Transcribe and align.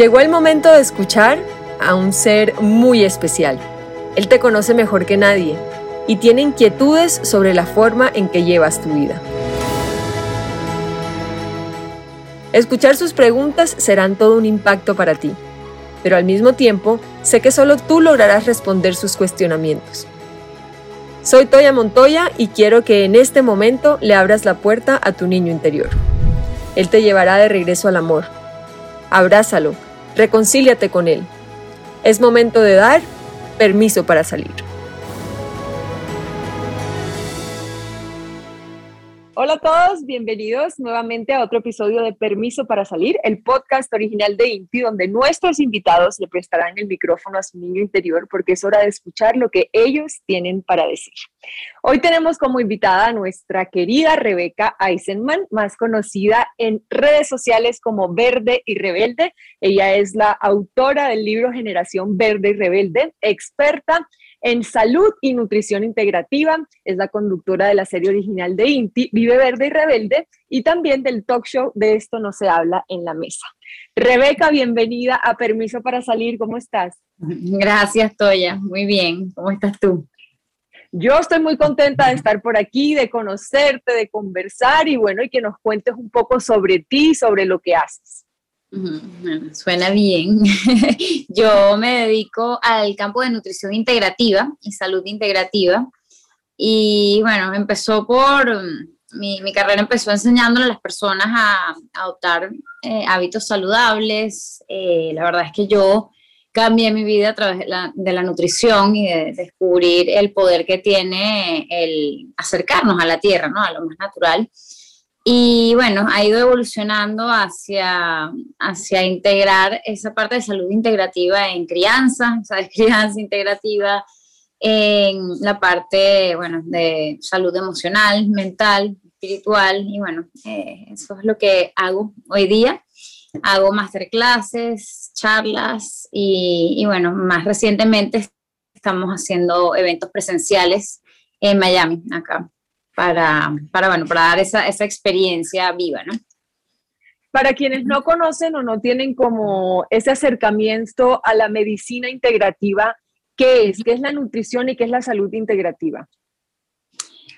Llegó 0.00 0.18
el 0.18 0.30
momento 0.30 0.72
de 0.72 0.80
escuchar 0.80 1.40
a 1.78 1.94
un 1.94 2.14
ser 2.14 2.54
muy 2.54 3.04
especial. 3.04 3.58
Él 4.16 4.28
te 4.28 4.38
conoce 4.38 4.72
mejor 4.72 5.04
que 5.04 5.18
nadie 5.18 5.58
y 6.06 6.16
tiene 6.16 6.40
inquietudes 6.40 7.20
sobre 7.22 7.52
la 7.52 7.66
forma 7.66 8.10
en 8.14 8.30
que 8.30 8.44
llevas 8.44 8.80
tu 8.80 8.94
vida. 8.94 9.20
Escuchar 12.54 12.96
sus 12.96 13.12
preguntas 13.12 13.74
serán 13.76 14.16
todo 14.16 14.38
un 14.38 14.46
impacto 14.46 14.96
para 14.96 15.16
ti, 15.16 15.32
pero 16.02 16.16
al 16.16 16.24
mismo 16.24 16.54
tiempo 16.54 16.98
sé 17.22 17.42
que 17.42 17.52
solo 17.52 17.76
tú 17.76 18.00
lograrás 18.00 18.46
responder 18.46 18.94
sus 18.94 19.18
cuestionamientos. 19.18 20.06
Soy 21.22 21.44
Toya 21.44 21.74
Montoya 21.74 22.32
y 22.38 22.48
quiero 22.48 22.84
que 22.84 23.04
en 23.04 23.16
este 23.16 23.42
momento 23.42 23.98
le 24.00 24.14
abras 24.14 24.46
la 24.46 24.54
puerta 24.54 24.98
a 25.02 25.12
tu 25.12 25.26
niño 25.26 25.52
interior. 25.52 25.90
Él 26.74 26.88
te 26.88 27.02
llevará 27.02 27.36
de 27.36 27.50
regreso 27.50 27.86
al 27.86 27.96
amor. 27.96 28.24
Abrázalo, 29.10 29.74
reconcíliate 30.16 30.90
con 30.90 31.08
él. 31.08 31.26
Es 32.02 32.20
momento 32.20 32.60
de 32.60 32.74
dar 32.74 33.00
permiso 33.58 34.04
para 34.04 34.24
salir. 34.24 34.69
Hola 39.42 39.54
a 39.54 39.58
todos, 39.58 40.04
bienvenidos 40.04 40.78
nuevamente 40.78 41.32
a 41.32 41.42
otro 41.42 41.60
episodio 41.60 42.02
de 42.02 42.12
Permiso 42.12 42.66
para 42.66 42.84
Salir, 42.84 43.16
el 43.22 43.42
podcast 43.42 43.90
original 43.94 44.36
de 44.36 44.48
INTI, 44.48 44.80
donde 44.82 45.08
nuestros 45.08 45.60
invitados 45.60 46.16
le 46.18 46.28
prestarán 46.28 46.74
el 46.76 46.86
micrófono 46.86 47.38
a 47.38 47.42
su 47.42 47.56
niño 47.56 47.80
interior 47.80 48.28
porque 48.30 48.52
es 48.52 48.64
hora 48.64 48.80
de 48.80 48.88
escuchar 48.88 49.38
lo 49.38 49.48
que 49.48 49.70
ellos 49.72 50.20
tienen 50.26 50.60
para 50.60 50.86
decir. 50.86 51.14
Hoy 51.82 52.00
tenemos 52.00 52.36
como 52.36 52.60
invitada 52.60 53.06
a 53.06 53.12
nuestra 53.14 53.64
querida 53.64 54.14
Rebeca 54.14 54.76
Eisenman, 54.78 55.46
más 55.50 55.78
conocida 55.78 56.46
en 56.58 56.84
redes 56.90 57.26
sociales 57.26 57.80
como 57.80 58.12
Verde 58.12 58.62
y 58.66 58.76
Rebelde. 58.76 59.32
Ella 59.62 59.94
es 59.94 60.14
la 60.14 60.32
autora 60.32 61.08
del 61.08 61.24
libro 61.24 61.50
Generación 61.50 62.18
Verde 62.18 62.50
y 62.50 62.56
Rebelde, 62.58 63.14
experta 63.22 64.06
en 64.40 64.64
salud 64.64 65.12
y 65.20 65.34
nutrición 65.34 65.84
integrativa. 65.84 66.56
Es 66.84 66.96
la 66.96 67.08
conductora 67.08 67.68
de 67.68 67.74
la 67.74 67.84
serie 67.84 68.10
original 68.10 68.56
de 68.56 68.68
INTI, 68.68 69.10
Vive 69.12 69.36
Verde 69.36 69.66
y 69.66 69.70
Rebelde, 69.70 70.28
y 70.48 70.62
también 70.62 71.02
del 71.02 71.24
talk 71.24 71.46
show 71.46 71.72
De 71.74 71.94
esto 71.94 72.18
no 72.18 72.32
se 72.32 72.48
habla 72.48 72.84
en 72.88 73.04
la 73.04 73.14
mesa. 73.14 73.46
Rebeca, 73.94 74.50
bienvenida 74.50 75.16
a 75.16 75.36
Permiso 75.36 75.82
para 75.82 76.02
Salir. 76.02 76.38
¿Cómo 76.38 76.56
estás? 76.56 76.98
Gracias, 77.18 78.16
Toya. 78.16 78.56
Muy 78.56 78.86
bien. 78.86 79.30
¿Cómo 79.32 79.50
estás 79.50 79.78
tú? 79.78 80.06
Yo 80.92 81.18
estoy 81.18 81.40
muy 81.40 81.56
contenta 81.56 82.08
de 82.08 82.14
estar 82.14 82.42
por 82.42 82.58
aquí, 82.58 82.94
de 82.94 83.08
conocerte, 83.08 83.92
de 83.92 84.08
conversar 84.08 84.88
y 84.88 84.96
bueno, 84.96 85.22
y 85.22 85.28
que 85.28 85.40
nos 85.40 85.54
cuentes 85.62 85.94
un 85.96 86.10
poco 86.10 86.40
sobre 86.40 86.80
ti, 86.80 87.14
sobre 87.14 87.44
lo 87.44 87.60
que 87.60 87.76
haces 87.76 88.24
suena 89.52 89.90
bien. 89.90 90.40
Yo 91.28 91.76
me 91.76 92.06
dedico 92.06 92.58
al 92.62 92.94
campo 92.96 93.22
de 93.22 93.30
nutrición 93.30 93.74
integrativa 93.74 94.52
y 94.60 94.72
salud 94.72 95.02
integrativa. 95.04 95.88
Y 96.56 97.20
bueno, 97.22 97.54
empezó 97.54 98.06
por, 98.06 98.62
mi, 99.12 99.52
carrera 99.52 99.80
empezó 99.80 100.10
enseñándole 100.10 100.66
a 100.66 100.68
las 100.68 100.80
personas 100.80 101.26
a, 101.28 101.74
adoptar 101.94 102.50
eh, 102.82 103.04
hábitos 103.08 103.46
saludables. 103.46 104.62
Eh, 104.68 105.12
la 105.14 105.24
verdad 105.24 105.46
es 105.46 105.52
que 105.52 105.66
yo 105.66 106.10
cambié 106.52 106.90
mi 106.92 107.04
vida 107.04 107.30
a 107.30 107.34
través 107.34 107.60
de 107.60 107.66
la, 107.66 107.92
de 107.94 108.12
la, 108.12 108.22
nutrición 108.22 108.94
y 108.96 109.06
de 109.06 109.32
descubrir 109.32 110.10
el 110.10 110.32
poder 110.32 110.66
que 110.66 110.78
tiene 110.78 111.66
el 111.70 112.32
acercarnos 112.36 113.00
a 113.00 113.06
la 113.06 113.18
tierra, 113.18 113.48
¿no? 113.48 113.62
a 113.62 113.72
lo 113.72 113.86
más 113.86 113.96
natural. 113.98 114.50
Y 115.22 115.74
bueno, 115.74 116.06
ha 116.10 116.24
ido 116.24 116.38
evolucionando 116.38 117.28
hacia, 117.28 118.32
hacia 118.58 119.02
integrar 119.04 119.80
esa 119.84 120.14
parte 120.14 120.36
de 120.36 120.42
salud 120.42 120.70
integrativa 120.70 121.48
en 121.50 121.66
crianza, 121.66 122.40
¿sabes? 122.42 122.70
Crianza 122.74 123.20
integrativa, 123.20 124.04
en 124.58 125.40
la 125.40 125.58
parte, 125.58 126.36
bueno, 126.36 126.62
de 126.64 127.18
salud 127.20 127.54
emocional, 127.54 128.28
mental, 128.28 128.96
espiritual, 129.04 129.84
y 129.86 129.98
bueno, 129.98 130.26
eh, 130.44 130.86
eso 130.90 131.16
es 131.18 131.24
lo 131.24 131.36
que 131.38 131.72
hago 131.76 132.14
hoy 132.28 132.46
día. 132.46 132.82
Hago 133.42 133.72
masterclasses, 133.72 135.12
charlas 135.14 136.08
y, 136.10 136.74
y 136.78 136.86
bueno, 136.86 137.12
más 137.12 137.44
recientemente 137.44 138.28
estamos 138.74 139.10
haciendo 139.10 139.74
eventos 139.76 140.10
presenciales 140.10 141.02
en 141.40 141.58
Miami, 141.58 142.02
acá 142.10 142.50
para, 143.00 143.56
para, 143.72 143.88
bueno, 143.88 144.04
para 144.04 144.20
dar 144.20 144.40
esa, 144.40 144.68
esa 144.68 144.84
experiencia 144.84 145.72
viva, 145.72 146.04
¿no? 146.04 146.12
Para 147.30 147.54
quienes 147.54 147.86
no 147.86 148.04
conocen 148.04 148.54
o 148.56 148.62
no 148.62 148.78
tienen 148.78 149.14
como 149.14 149.86
ese 149.88 150.10
acercamiento 150.10 151.18
a 151.24 151.32
la 151.32 151.48
medicina 151.48 152.10
integrativa, 152.10 152.94
¿qué 153.34 153.70
es? 153.70 153.82
¿Qué 153.82 153.92
es 153.92 154.00
la 154.00 154.12
nutrición 154.12 154.68
y 154.68 154.76
qué 154.76 154.84
es 154.84 154.90
la 154.90 155.00
salud 155.00 155.32
integrativa? 155.32 156.10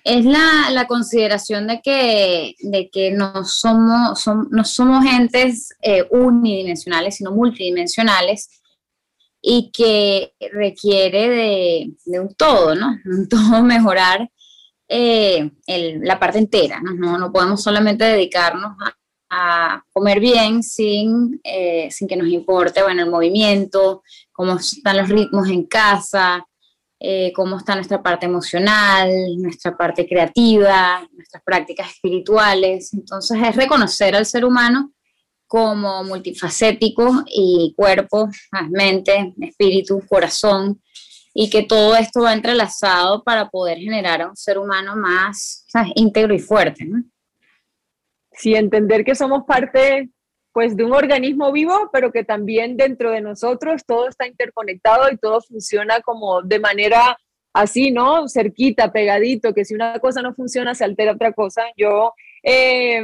Es 0.03 0.25
la, 0.25 0.69
la 0.73 0.89
consideración 0.89 1.69
de 1.69 1.81
que, 1.81 2.57
de 2.59 2.91
que 2.91 3.13
no, 3.13 3.45
somos, 3.45 4.27
no 4.51 4.65
somos 4.65 5.05
entes 5.07 5.77
eh, 5.81 6.05
unidimensionales, 6.11 7.19
sino 7.19 7.31
multidimensionales 7.31 8.51
y 9.41 9.71
que 9.73 10.33
requiere 10.53 11.29
de, 11.29 11.93
de 12.05 12.19
un 12.19 12.35
todo, 12.35 12.75
¿no? 12.75 12.99
Un 13.05 13.29
todo 13.29 13.63
mejorar 13.63 14.29
eh, 14.95 15.51
la 16.03 16.19
parte 16.19 16.39
entera, 16.39 16.79
¿no? 16.83 17.19
¿no? 17.19 17.33
podemos 17.33 17.63
solamente 17.63 18.05
dedicarnos 18.05 18.77
a, 18.79 18.95
comer 19.91 20.21
bien 20.21 20.63
sin, 20.63 21.41
eh, 21.43 21.91
sin 21.91 22.07
que 22.07 22.17
nos 22.17 22.29
importe, 22.29 22.83
bueno, 22.83 23.03
el 23.03 23.11
movimiento, 23.11 24.03
cómo 24.31 24.57
están 24.57 24.99
los 24.99 25.09
ritmos 25.09 25.49
en 25.49 25.65
casa, 25.65 26.47
eh, 27.01 27.33
cómo 27.35 27.57
está 27.57 27.75
nuestra 27.75 28.03
parte 28.03 28.27
emocional, 28.27 29.11
nuestra 29.39 29.75
parte 29.75 30.07
creativa, 30.07 31.09
nuestras 31.13 31.43
prácticas 31.43 31.93
espirituales. 31.93 32.93
Entonces 32.93 33.39
es 33.43 33.57
reconocer 33.57 34.15
al 34.15 34.27
ser 34.27 34.45
humano 34.45 34.93
como 35.47 36.05
multifacético 36.05 37.25
y 37.27 37.73
cuerpo, 37.75 38.29
mente, 38.69 39.33
espíritu, 39.41 40.03
corazón, 40.07 40.83
y 41.35 41.51
que 41.51 41.63
todo 41.63 41.97
esto 41.97 42.23
va 42.23 42.33
entrelazado 42.33 43.23
para 43.23 43.49
poder 43.49 43.79
generar 43.79 44.23
a 44.23 44.29
un 44.29 44.37
ser 44.37 44.59
humano 44.59 44.97
más 44.97 45.67
íntegro 45.95 46.35
y 46.35 46.39
fuerte. 46.39 46.85
¿no? 46.85 47.03
Sí, 48.33 48.55
entender 48.55 49.05
que 49.05 49.15
somos 49.15 49.45
parte 49.45 50.11
pues 50.53 50.77
de 50.77 50.85
un 50.85 50.93
organismo 50.93 51.51
vivo, 51.51 51.89
pero 51.93 52.13
que 52.13 52.25
también 52.25 52.77
dentro 52.77 53.11
de 53.11 53.23
nosotros 53.23 53.83
todo 53.87 54.09
está 54.09 54.27
interconectado 54.27 55.11
y 55.11 55.17
todo 55.17 55.41
funciona 55.41 56.01
como 56.03 56.43
de 56.43 56.61
manera 56.61 57.17
así, 57.55 57.91
¿no? 57.91 58.29
Cerquita, 58.29 58.93
pegadito, 58.93 59.55
que 59.55 59.65
si 59.65 59.75
una 59.75 59.99
cosa 59.99 60.21
no 60.21 60.35
funciona 60.35 60.75
se 60.75 60.85
altera 60.85 61.13
otra 61.13 61.33
cosa. 61.33 61.63
Yo 61.75 62.13
eh, 62.43 63.03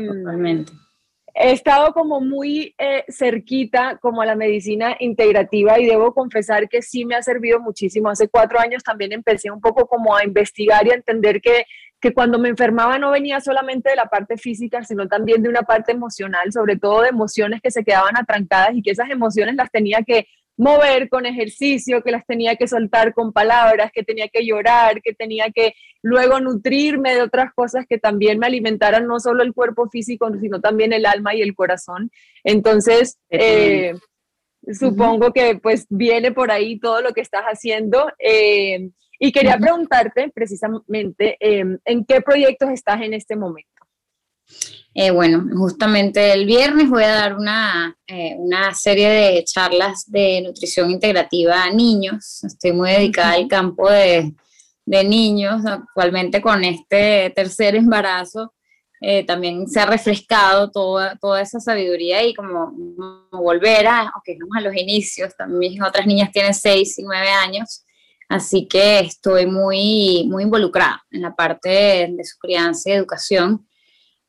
he 1.35 1.53
estado 1.53 1.93
como 1.93 2.21
muy 2.21 2.75
eh, 2.79 3.05
cerquita 3.09 3.99
como 4.01 4.23
a 4.23 4.27
la 4.27 4.35
medicina 4.35 4.97
integrativa 4.99 5.79
y 5.79 5.87
debo 5.87 6.13
confesar 6.13 6.69
que 6.69 6.83
sí 6.83 7.05
me 7.05 7.15
ha 7.15 7.23
servido 7.23 7.61
muchísimo. 7.61 8.09
Hace 8.09 8.29
cuatro 8.29 8.59
años 8.59 8.83
también 8.83 9.13
empecé 9.13 9.51
un 9.51 9.61
poco 9.61 9.87
como 9.87 10.17
a 10.17 10.25
investigar 10.25 10.87
y 10.87 10.91
a 10.91 10.95
entender 10.95 11.41
que, 11.41 11.65
que 12.01 12.13
cuando 12.13 12.39
me 12.39 12.49
enfermaba 12.49 12.99
no 12.99 13.11
venía 13.11 13.41
solamente 13.41 13.91
de 13.91 13.97
la 13.97 14.07
parte 14.07 14.37
física, 14.37 14.83
sino 14.85 15.07
también 15.07 15.43
de 15.43 15.49
una 15.49 15.63
parte 15.63 15.93
emocional, 15.93 16.53
sobre 16.53 16.77
todo 16.77 17.03
de 17.03 17.09
emociones 17.09 17.61
que 17.63 17.71
se 17.71 17.85
quedaban 17.85 18.17
atrancadas 18.17 18.75
y 18.75 18.83
que 18.83 18.91
esas 18.91 19.11
emociones 19.11 19.55
las 19.55 19.71
tenía 19.71 20.03
que 20.07 20.27
mover 20.59 21.09
con 21.09 21.25
ejercicio, 21.25 22.03
que 22.03 22.11
las 22.11 22.27
tenía 22.27 22.57
que 22.57 22.67
soltar 22.67 23.15
con 23.15 23.33
palabras, 23.33 23.91
que 23.93 24.03
tenía 24.03 24.29
que 24.29 24.45
llorar, 24.45 25.01
que 25.01 25.15
tenía 25.15 25.51
que 25.51 25.75
luego 26.03 26.41
nutrirme 26.41 27.15
de 27.15 27.23
otras 27.23 27.55
cosas 27.55 27.87
que 27.89 27.99
también 27.99 28.39
me 28.39 28.47
alimentaran 28.47 29.07
no 29.07 29.21
solo 29.21 29.43
el 29.43 29.55
cuerpo 29.55 29.89
físico, 29.89 30.29
sino 30.41 30.61
también 30.61 30.93
el 30.93 31.07
alma 31.07 31.35
y 31.35 31.43
el 31.43 31.55
corazón. 31.55 32.11
Entonces, 32.43 33.19
eh, 33.31 33.95
supongo 34.73 35.33
que 35.33 35.59
pues 35.63 35.87
viene 35.89 36.33
por 36.33 36.51
ahí 36.51 36.79
todo 36.79 37.01
lo 37.01 37.13
que 37.13 37.21
estás 37.21 37.45
haciendo. 37.45 38.13
Eh, 38.19 38.91
y 39.21 39.33
quería 39.33 39.59
preguntarte 39.59 40.31
precisamente 40.35 41.37
eh, 41.41 41.65
en 41.85 42.05
qué 42.05 42.21
proyectos 42.21 42.71
estás 42.71 43.01
en 43.03 43.15
este 43.15 43.37
momento. 43.37 43.69
Eh, 45.01 45.13
bueno, 45.13 45.47
justamente 45.57 46.33
el 46.33 46.45
viernes 46.45 46.91
voy 46.91 47.05
a 47.05 47.13
dar 47.13 47.37
una, 47.37 47.97
eh, 48.09 48.35
una, 48.37 48.75
serie 48.75 49.09
de 49.09 49.45
charlas 49.45 50.11
de 50.11 50.43
nutrición 50.43 50.91
integrativa 50.91 51.63
a 51.63 51.71
niños. 51.71 52.43
Estoy 52.43 52.73
muy 52.73 52.91
dedicada 52.91 53.35
al 53.35 53.47
campo 53.47 53.89
de, 53.89 54.35
de, 54.85 55.05
niños. 55.05 55.65
Actualmente 55.65 56.43
con 56.43 56.65
este 56.65 57.31
tercer 57.31 57.77
embarazo 57.77 58.53
eh, 59.01 59.25
también 59.25 59.69
se 59.69 59.79
ha 59.79 59.87
refrescado 59.87 60.73
toda, 60.73 61.15
toda 61.15 61.43
esa 61.43 61.61
sabiduría 61.61 62.25
y 62.25 62.35
como, 62.35 62.73
volver 63.31 63.87
a, 63.87 64.13
ok, 64.17 64.37
vamos 64.41 64.57
a 64.57 64.63
los 64.63 64.75
inicios. 64.75 65.33
También 65.37 65.81
otras 65.81 66.09
niñas 66.09 66.33
tienen 66.33 66.55
6 66.55 66.99
y 66.99 67.03
9 67.05 67.29
años. 67.29 67.85
Así 68.29 68.67
que 68.67 68.99
estoy 68.99 69.47
muy, 69.47 70.27
muy 70.29 70.43
involucrada 70.43 71.05
en 71.13 71.23
la 71.23 71.37
parte 71.37 71.69
de, 71.69 72.15
de 72.17 72.25
su 72.25 72.37
crianza 72.37 72.91
y 72.91 72.95
educación 72.95 73.68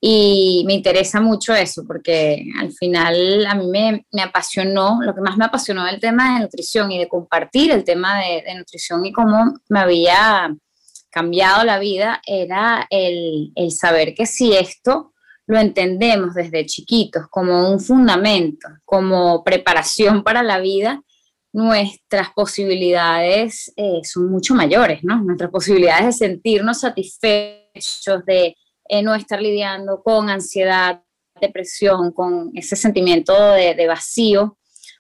Y 0.01 0.63
me 0.65 0.73
interesa 0.73 1.19
mucho 1.19 1.53
eso, 1.53 1.83
porque 1.85 2.45
al 2.57 2.71
final 2.71 3.45
a 3.45 3.55
mí 3.55 3.67
me, 3.67 4.05
me, 4.11 4.21
apasionó, 4.21 4.99
lo 5.01 5.13
que 5.13 5.21
más 5.21 5.35
me 5.35 5.45
apasionó 5.45 5.83
del 5.85 5.99
tema 5.99 6.33
de 6.35 6.41
nutrición 6.41 6.91
y 6.91 6.99
de 6.99 7.09
compartir 7.09 7.71
el 7.71 7.83
tema 7.83 8.19
de, 8.19 8.55
nutrición 8.55 9.05
y 9.05 9.11
cómo 9.11 9.53
me 9.67 9.79
había 9.79 10.55
cambiado 11.09 11.65
la 11.65 11.79
vida, 11.79 12.21
era 12.25 12.87
el, 12.89 13.51
el 13.55 13.71
saber 13.71 14.13
que 14.13 14.25
si 14.25 14.53
esto 14.55 15.13
lo 15.47 15.59
entendemos 15.59 16.35
desde 16.35 16.65
chiquitos 16.67 17.23
como 17.29 17.71
un 17.71 17.79
fundamento, 17.79 18.69
como 18.85 19.43
preparación 19.43 20.23
para 20.23 20.43
la 20.43 20.59
vida, 20.59 21.01
nuestras 21.51 22.29
posibilidades 22.35 23.73
eh, 23.75 24.01
son 24.03 24.29
mucho 24.29 24.53
mayores, 24.53 25.03
¿no? 25.03 25.21
Nuestras 25.23 25.49
posibilidades 25.49 26.05
de 26.05 26.27
sentirnos 26.27 26.81
satisfechos, 26.81 28.23
de 28.25 28.55
eh, 28.89 29.03
no 29.03 29.13
estar 29.13 29.39
lidiando 29.39 30.01
con 30.01 30.31
ansiedad, 30.31 31.03
depresión, 31.39 32.11
con 32.11 32.51
ese 32.55 32.75
sentimiento 32.75 33.33
de, 33.53 33.87
vacío 33.87 34.57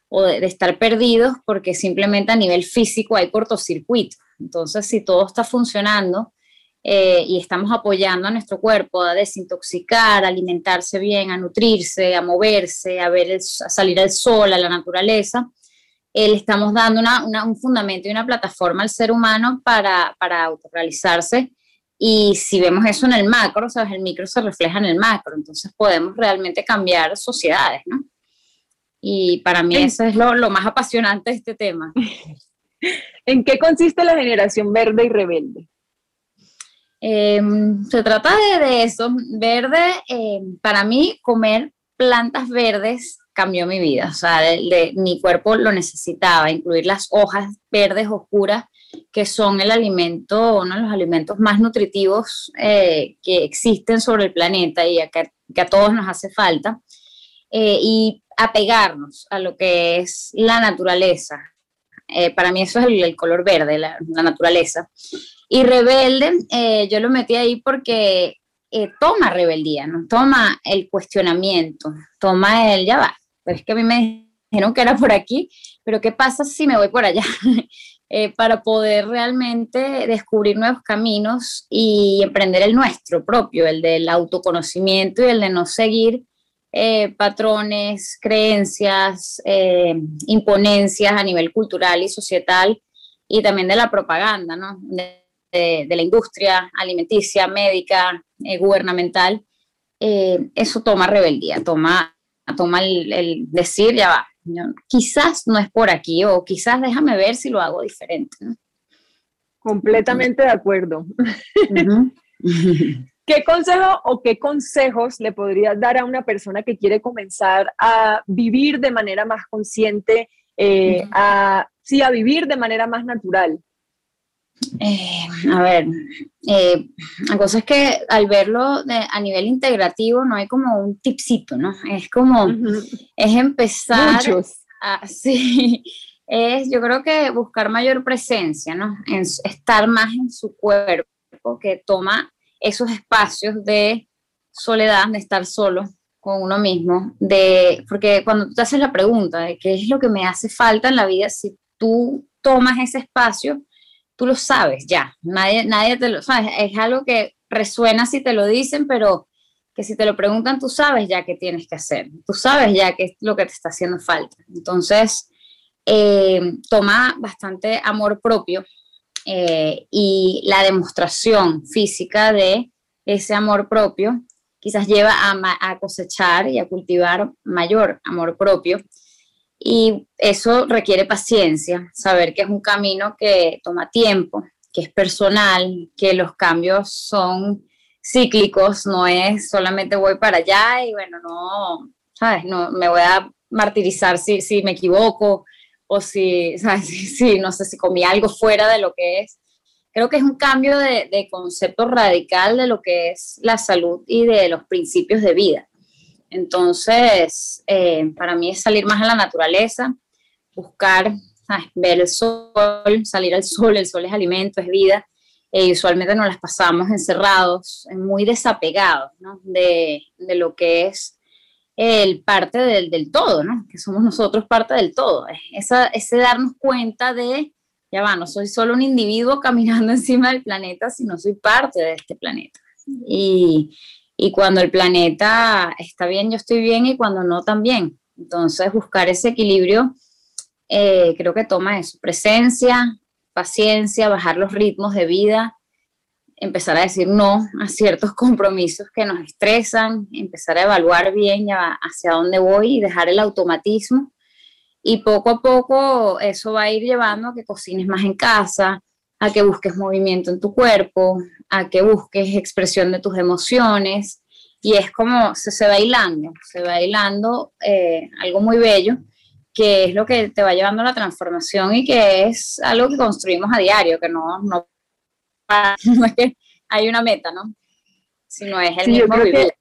o 0.07 0.21
de, 0.21 0.45
estar 0.45 0.77
perdidos 0.77 1.33
porque 1.43 1.73
simplemente 1.73 2.31
a 2.31 2.35
nivel 2.35 2.63
físico 2.63 3.15
hay 3.15 3.31
cortocircuito. 3.31 4.15
Entonces, 4.39 4.85
si 4.85 5.03
todo 5.03 5.25
está 5.25 5.43
funcionando 5.43 6.33
eh, 6.83 7.25
y 7.27 7.39
estamos 7.39 7.71
apoyando 7.71 8.27
a 8.27 8.31
nuestro 8.31 8.61
cuerpo 8.61 9.01
a 9.01 9.15
desintoxicar, 9.15 10.23
a 10.23 10.27
alimentarse 10.27 10.99
bien, 10.99 11.31
a 11.31 11.37
nutrirse, 11.37 12.15
a 12.15 12.21
moverse, 12.21 12.99
a, 12.99 13.09
salir 13.39 13.99
al 13.99 14.11
sol, 14.11 14.53
a 14.53 14.57
la 14.59 14.69
naturaleza, 14.69 15.49
eh, 16.13 16.27
le 16.27 16.35
estamos 16.35 16.75
dando 16.75 17.01
un 17.43 17.57
fundamento 17.57 18.07
y 18.07 18.11
una 18.11 18.25
plataforma 18.25 18.83
al 18.83 18.89
ser 18.89 19.11
humano 19.11 19.61
para, 19.65 20.15
para 20.19 20.45
autorrealizarse 20.45 21.51
y 22.01 22.33
si 22.35 22.61
vemos 22.61 22.85
eso 22.85 23.05
en 23.05 23.13
el 23.13 23.27
macro, 23.27 23.69
¿sabes? 23.69 23.91
El 23.91 24.01
micro 24.01 24.25
se 24.25 24.39
refleja 24.41 24.79
en 24.79 24.85
el 24.85 24.97
macro, 24.97 25.35
entonces 25.35 25.73
podemos 25.75 26.15
realmente 26.15 26.63
cambiar 26.63 27.17
sociedades, 27.17 27.81
¿no? 27.85 27.99
Y 29.01 29.41
para 29.43 29.63
mí 29.63 29.75
eso 29.75 30.05
es 30.05 30.15
lo, 30.15 30.33
lo 30.33 30.49
más 30.49 30.65
apasionante 30.65 31.31
de 31.31 31.37
este 31.37 31.55
tema. 31.55 31.93
¿En 33.25 33.43
qué 33.43 33.59
consiste 33.59 34.03
la 34.05 34.15
generación 34.15 34.71
verde 34.71 35.05
y 35.05 35.09
rebelde? 35.09 35.69
Em, 37.01 37.83
se 37.85 38.01
trata 38.01 38.31
de, 38.59 38.83
eso. 38.83 39.09
Verde, 39.37 39.93
em, 40.07 40.57
para 40.59 40.83
mí, 40.83 41.19
comer 41.21 41.71
plantas 41.97 42.49
verdes 42.49 43.19
cambió 43.33 43.65
mi 43.67 43.79
vida. 43.79 44.07
O 44.09 44.13
sea, 44.13 44.39
de, 44.41 44.93
mi 44.95 45.19
cuerpo 45.21 45.55
lo 45.55 45.71
necesitaba, 45.71 46.51
incluir 46.51 46.85
las 46.85 47.07
hojas 47.11 47.55
verdes 47.71 48.07
oscuras 48.09 48.65
que 49.11 49.25
son 49.25 49.59
el 49.61 49.71
alimento, 49.71 50.59
uno 50.61 50.75
de 50.75 50.81
los 50.81 50.91
alimentos 50.91 51.39
más 51.39 51.59
nutritivos 51.59 52.51
eh, 52.57 53.17
que 53.21 53.43
existen 53.43 54.01
sobre 54.01 54.25
el 54.25 54.33
planeta 54.33 54.87
y 54.87 54.99
que, 55.09 55.61
a 55.61 55.65
todos 55.65 55.93
nos 55.93 56.07
hace 56.07 56.29
falta, 56.29 56.79
eh, 57.51 57.79
y 57.81 58.23
apegarnos 58.37 59.25
a 59.29 59.39
lo 59.39 59.57
que 59.57 59.97
es 59.97 60.29
la 60.33 60.59
naturaleza. 60.59 61.39
Eh, 62.07 62.31
para 62.31 62.51
mí 62.51 62.61
eso 62.61 62.79
es 62.79 62.87
el, 62.87 63.15
color 63.15 63.43
verde, 63.43 63.77
la, 63.77 63.97
naturaleza. 64.23 64.89
Y 65.47 65.63
rebelde, 65.63 66.87
yo 66.89 66.99
lo 66.99 67.09
metí 67.09 67.35
ahí 67.35 67.61
porque 67.61 68.35
toma 68.99 69.31
rebeldía. 69.31 69.87
Toma 70.07 70.59
el 70.63 70.89
cuestionamiento, 70.89 71.93
toma 72.19 72.73
el, 72.73 72.85
ya 72.85 72.97
va, 72.97 73.17
pero 73.43 73.57
es 73.57 73.65
que 73.65 73.71
a 73.71 73.75
mí 73.75 73.83
me 73.83 74.29
dijeron 74.51 74.73
que 74.73 74.81
era 74.81 74.95
por 74.95 75.11
aquí, 75.11 75.49
pero 75.83 76.01
¿qué 76.01 76.11
pasa 76.11 76.43
si 76.43 76.67
me 76.67 76.77
voy 76.77 76.89
por 76.89 77.05
allá? 77.05 77.23
Eh, 78.11 78.33
para 78.33 78.63
poder 78.63 79.07
realmente 79.07 80.07
descubrir 80.07 80.57
nuevos 80.57 80.81
caminos 80.81 81.67
y 81.69 82.21
emprender 82.23 82.63
el 82.63 82.73
nuestro 82.73 83.23
propio, 83.23 83.67
el 83.67 83.83
del 83.83 84.09
autoconocimiento 84.09 85.21
y 85.21 85.29
el 85.29 85.39
de 85.39 85.49
no 85.51 85.67
seguir 85.67 86.23
eh, 86.71 87.09
patrones, 87.09 88.17
creencias, 88.19 89.39
eh, 89.45 89.93
imponencias 90.25 91.13
a 91.13 91.23
nivel 91.23 91.53
cultural 91.53 92.01
y 92.01 92.09
societal 92.09 92.81
y 93.27 93.43
también 93.43 93.67
de 93.67 93.75
la 93.75 93.91
propaganda, 93.91 94.55
¿no? 94.55 94.79
de, 94.81 95.15
la 95.51 96.01
industria 96.01 96.71
alimenticia, 96.79 97.47
médica, 97.47 98.23
gubernamental. 98.59 99.43
eso 99.99 100.81
toma 100.81 101.07
rebeldía, 101.07 101.63
toma, 101.63 102.15
toma 102.55 102.81
el 102.81 103.45
decir, 103.51 103.95
ya 103.95 104.09
va, 104.09 104.27
quizás 104.87 105.43
no 105.45 105.57
es 105.57 105.69
por 105.71 105.89
aquí 105.89 106.23
o 106.23 106.43
quizás 106.43 106.81
déjame 106.81 107.15
ver 107.17 107.35
si 107.35 107.49
lo 107.49 107.59
hago 107.59 107.81
diferente. 107.81 108.37
Completamente 109.59 110.43
de 110.43 110.49
acuerdo. 110.49 111.05
¿Qué 113.25 113.43
consejo 113.43 114.01
o 114.05 114.23
qué 114.23 114.39
consejos 114.39 115.19
le 115.19 115.31
podrías 115.33 115.79
dar 115.79 115.99
a 115.99 116.05
una 116.05 116.25
persona 116.25 116.63
que 116.63 116.77
quiere 116.77 116.99
comenzar 116.99 117.71
a 117.77 118.23
vivir 118.25 118.79
de 118.79 118.89
manera 118.89 119.23
más 119.23 119.43
consciente, 119.49 120.29
eh, 120.57 121.03
a, 121.11 121.67
sí, 121.83 122.01
a 122.01 122.09
vivir 122.09 122.47
de 122.47 122.57
manera 122.57 122.87
más 122.87 123.05
natural? 123.05 123.59
Eh, 124.79 125.27
a 125.51 125.61
ver, 125.61 125.87
eh, 126.47 126.89
la 127.27 127.37
cosa 127.37 127.59
es 127.59 127.65
que 127.65 127.99
al 128.07 128.27
verlo 128.27 128.83
a 128.87 129.21
nivel 129.21 129.45
integrativo 129.45 130.25
no 130.25 130.35
hay 130.35 130.47
como 130.47 130.79
un 130.79 130.99
tipcito, 130.99 131.57
¿no? 131.57 131.73
Es 131.89 132.09
como, 132.09 132.47
es 133.15 133.35
empezar 133.35 134.15
Muchos. 134.27 134.63
a, 134.81 135.05
sí, 135.07 135.83
es 136.27 136.69
yo 136.71 136.81
creo 136.81 137.03
que 137.03 137.29
buscar 137.31 137.69
mayor 137.69 138.03
presencia, 138.03 138.75
¿no? 138.75 138.97
En, 139.07 139.21
estar 139.21 139.87
más 139.87 140.13
en 140.13 140.29
su 140.29 140.55
cuerpo, 140.55 141.07
que 141.59 141.81
toma 141.85 142.31
esos 142.59 142.91
espacios 142.91 143.63
de 143.63 144.07
soledad, 144.51 145.07
de 145.07 145.19
estar 145.19 145.45
solo 145.45 145.83
con 146.19 146.41
uno 146.41 146.59
mismo, 146.59 147.15
de, 147.19 147.85
porque 147.87 148.23
cuando 148.25 148.47
tú 148.47 148.53
te 148.53 148.61
haces 148.61 148.79
la 148.79 148.91
pregunta 148.91 149.39
de 149.39 149.57
qué 149.57 149.73
es 149.73 149.87
lo 149.87 149.99
que 149.99 150.09
me 150.09 150.25
hace 150.25 150.49
falta 150.49 150.89
en 150.89 150.97
la 150.97 151.05
vida, 151.05 151.29
si 151.29 151.57
tú 151.77 152.27
tomas 152.41 152.77
ese 152.79 152.99
espacio, 152.99 153.61
tú 154.19 154.25
lo 154.25 154.35
sabes 154.35 154.85
ya, 154.85 155.15
nadie, 155.21 155.63
nadie 155.63 155.95
te 155.95 156.09
lo 156.09 156.21
sabe, 156.21 156.51
es 156.59 156.77
algo 156.77 157.05
que 157.05 157.37
resuena 157.49 158.05
si 158.05 158.21
te 158.21 158.33
lo 158.33 158.45
dicen, 158.45 158.85
pero 158.85 159.29
que 159.73 159.81
si 159.81 159.95
te 159.95 160.05
lo 160.05 160.17
preguntan, 160.17 160.59
tú 160.59 160.67
sabes 160.67 161.07
ya 161.07 161.23
qué 161.23 161.35
tienes 161.35 161.69
que 161.69 161.75
hacer, 161.75 162.09
tú 162.27 162.33
sabes 162.33 162.75
ya 162.75 162.97
qué 162.97 163.05
es 163.05 163.11
lo 163.21 163.37
que 163.37 163.45
te 163.45 163.53
está 163.53 163.69
haciendo 163.69 163.97
falta. 163.97 164.35
Entonces, 164.53 165.29
eh, 165.85 166.41
toma 166.69 167.15
bastante 167.17 167.79
amor 167.81 168.19
propio 168.21 168.65
eh, 169.25 169.87
y 169.89 170.41
la 170.43 170.63
demostración 170.63 171.65
física 171.65 172.33
de 172.33 172.73
ese 173.05 173.33
amor 173.33 173.69
propio 173.69 174.21
quizás 174.59 174.85
lleva 174.85 175.13
a, 175.13 175.57
a 175.61 175.79
cosechar 175.79 176.49
y 176.49 176.59
a 176.59 176.67
cultivar 176.67 177.31
mayor 177.45 178.01
amor 178.03 178.35
propio 178.35 178.81
y 179.59 180.07
eso 180.17 180.65
requiere 180.65 181.05
paciencia, 181.05 181.91
saber 181.93 182.33
que 182.33 182.43
es 182.43 182.49
un 182.49 182.61
camino 182.61 183.15
que 183.19 183.59
toma 183.61 183.89
tiempo, 183.91 184.43
que 184.71 184.81
es 184.81 184.93
personal, 184.93 185.89
que 185.97 186.13
los 186.13 186.35
cambios 186.35 186.93
son 186.93 187.65
cíclicos, 188.01 188.85
no 188.85 189.05
es 189.05 189.49
solamente 189.49 189.97
voy 189.97 190.17
para 190.17 190.37
allá 190.37 190.85
y 190.85 190.93
bueno, 190.93 191.19
no, 191.21 191.91
¿sabes? 192.13 192.45
No, 192.45 192.71
me 192.71 192.87
voy 192.87 193.01
a 193.01 193.29
martirizar 193.49 194.17
si, 194.17 194.41
si 194.41 194.63
me 194.63 194.71
equivoco 194.71 195.45
o 195.87 195.99
si, 195.99 196.57
¿sabes? 196.57 196.87
Si, 196.87 197.39
no 197.39 197.51
sé, 197.51 197.65
si 197.65 197.77
comí 197.77 198.03
algo 198.03 198.29
fuera 198.29 198.67
de 198.69 198.79
lo 198.79 198.93
que 198.95 199.21
es. 199.21 199.39
Creo 199.91 200.07
que 200.07 200.17
es 200.17 200.23
un 200.23 200.35
cambio 200.35 200.77
de, 200.77 201.09
de 201.11 201.27
concepto 201.29 201.87
radical 201.87 202.57
de 202.57 202.67
lo 202.67 202.81
que 202.81 203.11
es 203.11 203.39
la 203.43 203.57
salud 203.57 204.03
y 204.07 204.25
de 204.25 204.47
los 204.47 204.63
principios 204.65 205.21
de 205.21 205.33
vida. 205.33 205.68
Entonces, 206.29 207.63
eh, 207.67 208.11
para 208.15 208.35
mí 208.35 208.51
es 208.51 208.61
salir 208.61 208.85
más 208.85 209.01
a 209.01 209.07
la 209.07 209.15
naturaleza, 209.15 209.95
buscar, 210.55 211.13
ver 211.73 212.01
el 212.01 212.07
sol, 212.07 213.05
salir 213.05 213.33
al 213.33 213.43
sol, 213.43 213.77
el 213.77 213.85
sol 213.85 214.05
es 214.05 214.13
alimento, 214.13 214.61
es 214.61 214.67
vida. 214.67 215.05
y 215.51 215.71
usualmente 215.71 216.13
nos 216.13 216.27
las 216.27 216.37
pasamos 216.37 216.89
encerrados, 216.89 217.87
muy 217.91 218.23
desapegados 218.23 219.11
de, 219.43 220.03
de, 220.17 220.35
lo 220.35 220.55
que 220.55 220.85
es 220.85 221.17
el 221.75 222.23
parte 222.23 222.59
del, 222.59 222.91
del, 222.91 223.11
todo, 223.11 223.43
¿no? 223.43 223.65
que 223.67 223.79
somos 223.79 224.03
nosotros 224.03 224.45
parte 224.47 224.75
del 224.75 224.93
todo. 224.93 225.25
Esa, 225.51 225.87
ese 225.87 226.17
darnos 226.17 226.51
cuenta 226.59 227.13
de, 227.15 227.51
ya 227.91 228.03
va, 228.03 228.15
no 228.15 228.27
soy 228.27 228.47
solo 228.47 228.75
un 228.75 228.83
individuo 228.83 229.39
caminando 229.39 229.91
encima 229.93 230.31
del 230.31 230.43
planeta, 230.43 230.91
sino 230.91 231.17
soy 231.17 231.33
parte 231.33 231.81
de 231.81 231.93
este 231.93 232.15
planeta. 232.15 232.59
Y, 233.07 233.75
y 234.21 234.31
cuando 234.31 234.59
el 234.59 234.69
planeta 234.69 235.73
está 235.77 236.05
bien, 236.05 236.29
yo 236.29 236.35
estoy 236.35 236.59
bien 236.59 236.85
y 236.85 236.97
cuando 236.97 237.23
no, 237.23 237.41
también. 237.41 237.97
Entonces, 238.17 238.73
buscar 238.73 239.07
ese 239.07 239.29
equilibrio 239.29 239.95
eh, 240.67 241.15
creo 241.17 241.33
que 241.33 241.45
toma 241.45 241.79
eso, 241.79 241.97
presencia, 242.01 242.99
paciencia, 243.31 244.09
bajar 244.09 244.35
los 244.35 244.51
ritmos 244.51 244.93
de 244.93 245.05
vida, 245.05 245.57
empezar 246.35 246.75
a 246.75 246.81
decir 246.81 247.07
no 247.07 247.47
a 247.61 247.69
ciertos 247.69 248.13
compromisos 248.15 248.87
que 248.93 249.05
nos 249.05 249.21
estresan, 249.21 250.09
empezar 250.11 250.57
a 250.57 250.63
evaluar 250.63 251.13
bien 251.13 251.47
hacia 251.81 252.11
dónde 252.11 252.39
voy 252.39 252.75
y 252.75 252.81
dejar 252.81 253.07
el 253.07 253.19
automatismo. 253.19 254.11
Y 254.83 254.97
poco 254.97 255.29
a 255.29 255.41
poco 255.41 256.19
eso 256.19 256.51
va 256.51 256.63
a 256.63 256.71
ir 256.71 256.83
llevando 256.83 257.29
a 257.29 257.33
que 257.33 257.45
cocines 257.45 257.87
más 257.87 258.03
en 258.03 258.15
casa, 258.15 258.83
a 259.19 259.31
que 259.31 259.41
busques 259.41 259.75
movimiento 259.75 260.31
en 260.31 260.39
tu 260.39 260.53
cuerpo, 260.53 261.17
a 261.49 261.69
que 261.69 261.81
busques 261.81 262.35
expresión 262.35 262.91
de 262.91 262.99
tus 262.99 263.17
emociones, 263.17 264.21
y 264.61 264.75
es 264.75 264.91
como 264.91 265.35
se, 265.35 265.51
se 265.51 265.67
va 265.67 265.79
hilando, 265.79 266.33
se 266.43 266.61
va 266.61 266.81
hilando 266.81 267.53
eh, 267.61 268.09
algo 268.21 268.41
muy 268.41 268.57
bello 268.57 268.97
que 269.53 269.85
es 269.85 269.93
lo 269.93 270.05
que 270.05 270.29
te 270.29 270.41
va 270.41 270.53
llevando 270.53 270.81
a 270.81 270.85
la 270.85 270.93
transformación 270.93 271.75
y 271.75 271.83
que 271.83 272.23
es 272.23 272.61
algo 272.63 272.87
que 272.87 272.95
construimos 272.95 273.49
a 273.53 273.59
diario, 273.59 273.99
que 273.99 274.07
no, 274.07 274.39
no, 274.41 274.69
no 275.85 276.05
es 276.05 276.13
que 276.15 276.37
hay 276.69 276.87
una 276.87 277.01
meta, 277.01 277.31
¿no? 277.31 277.53
Sino 278.27 278.61
es 278.61 278.77
el 278.77 278.91
mismo 278.91 279.17
vivir. 279.17 279.51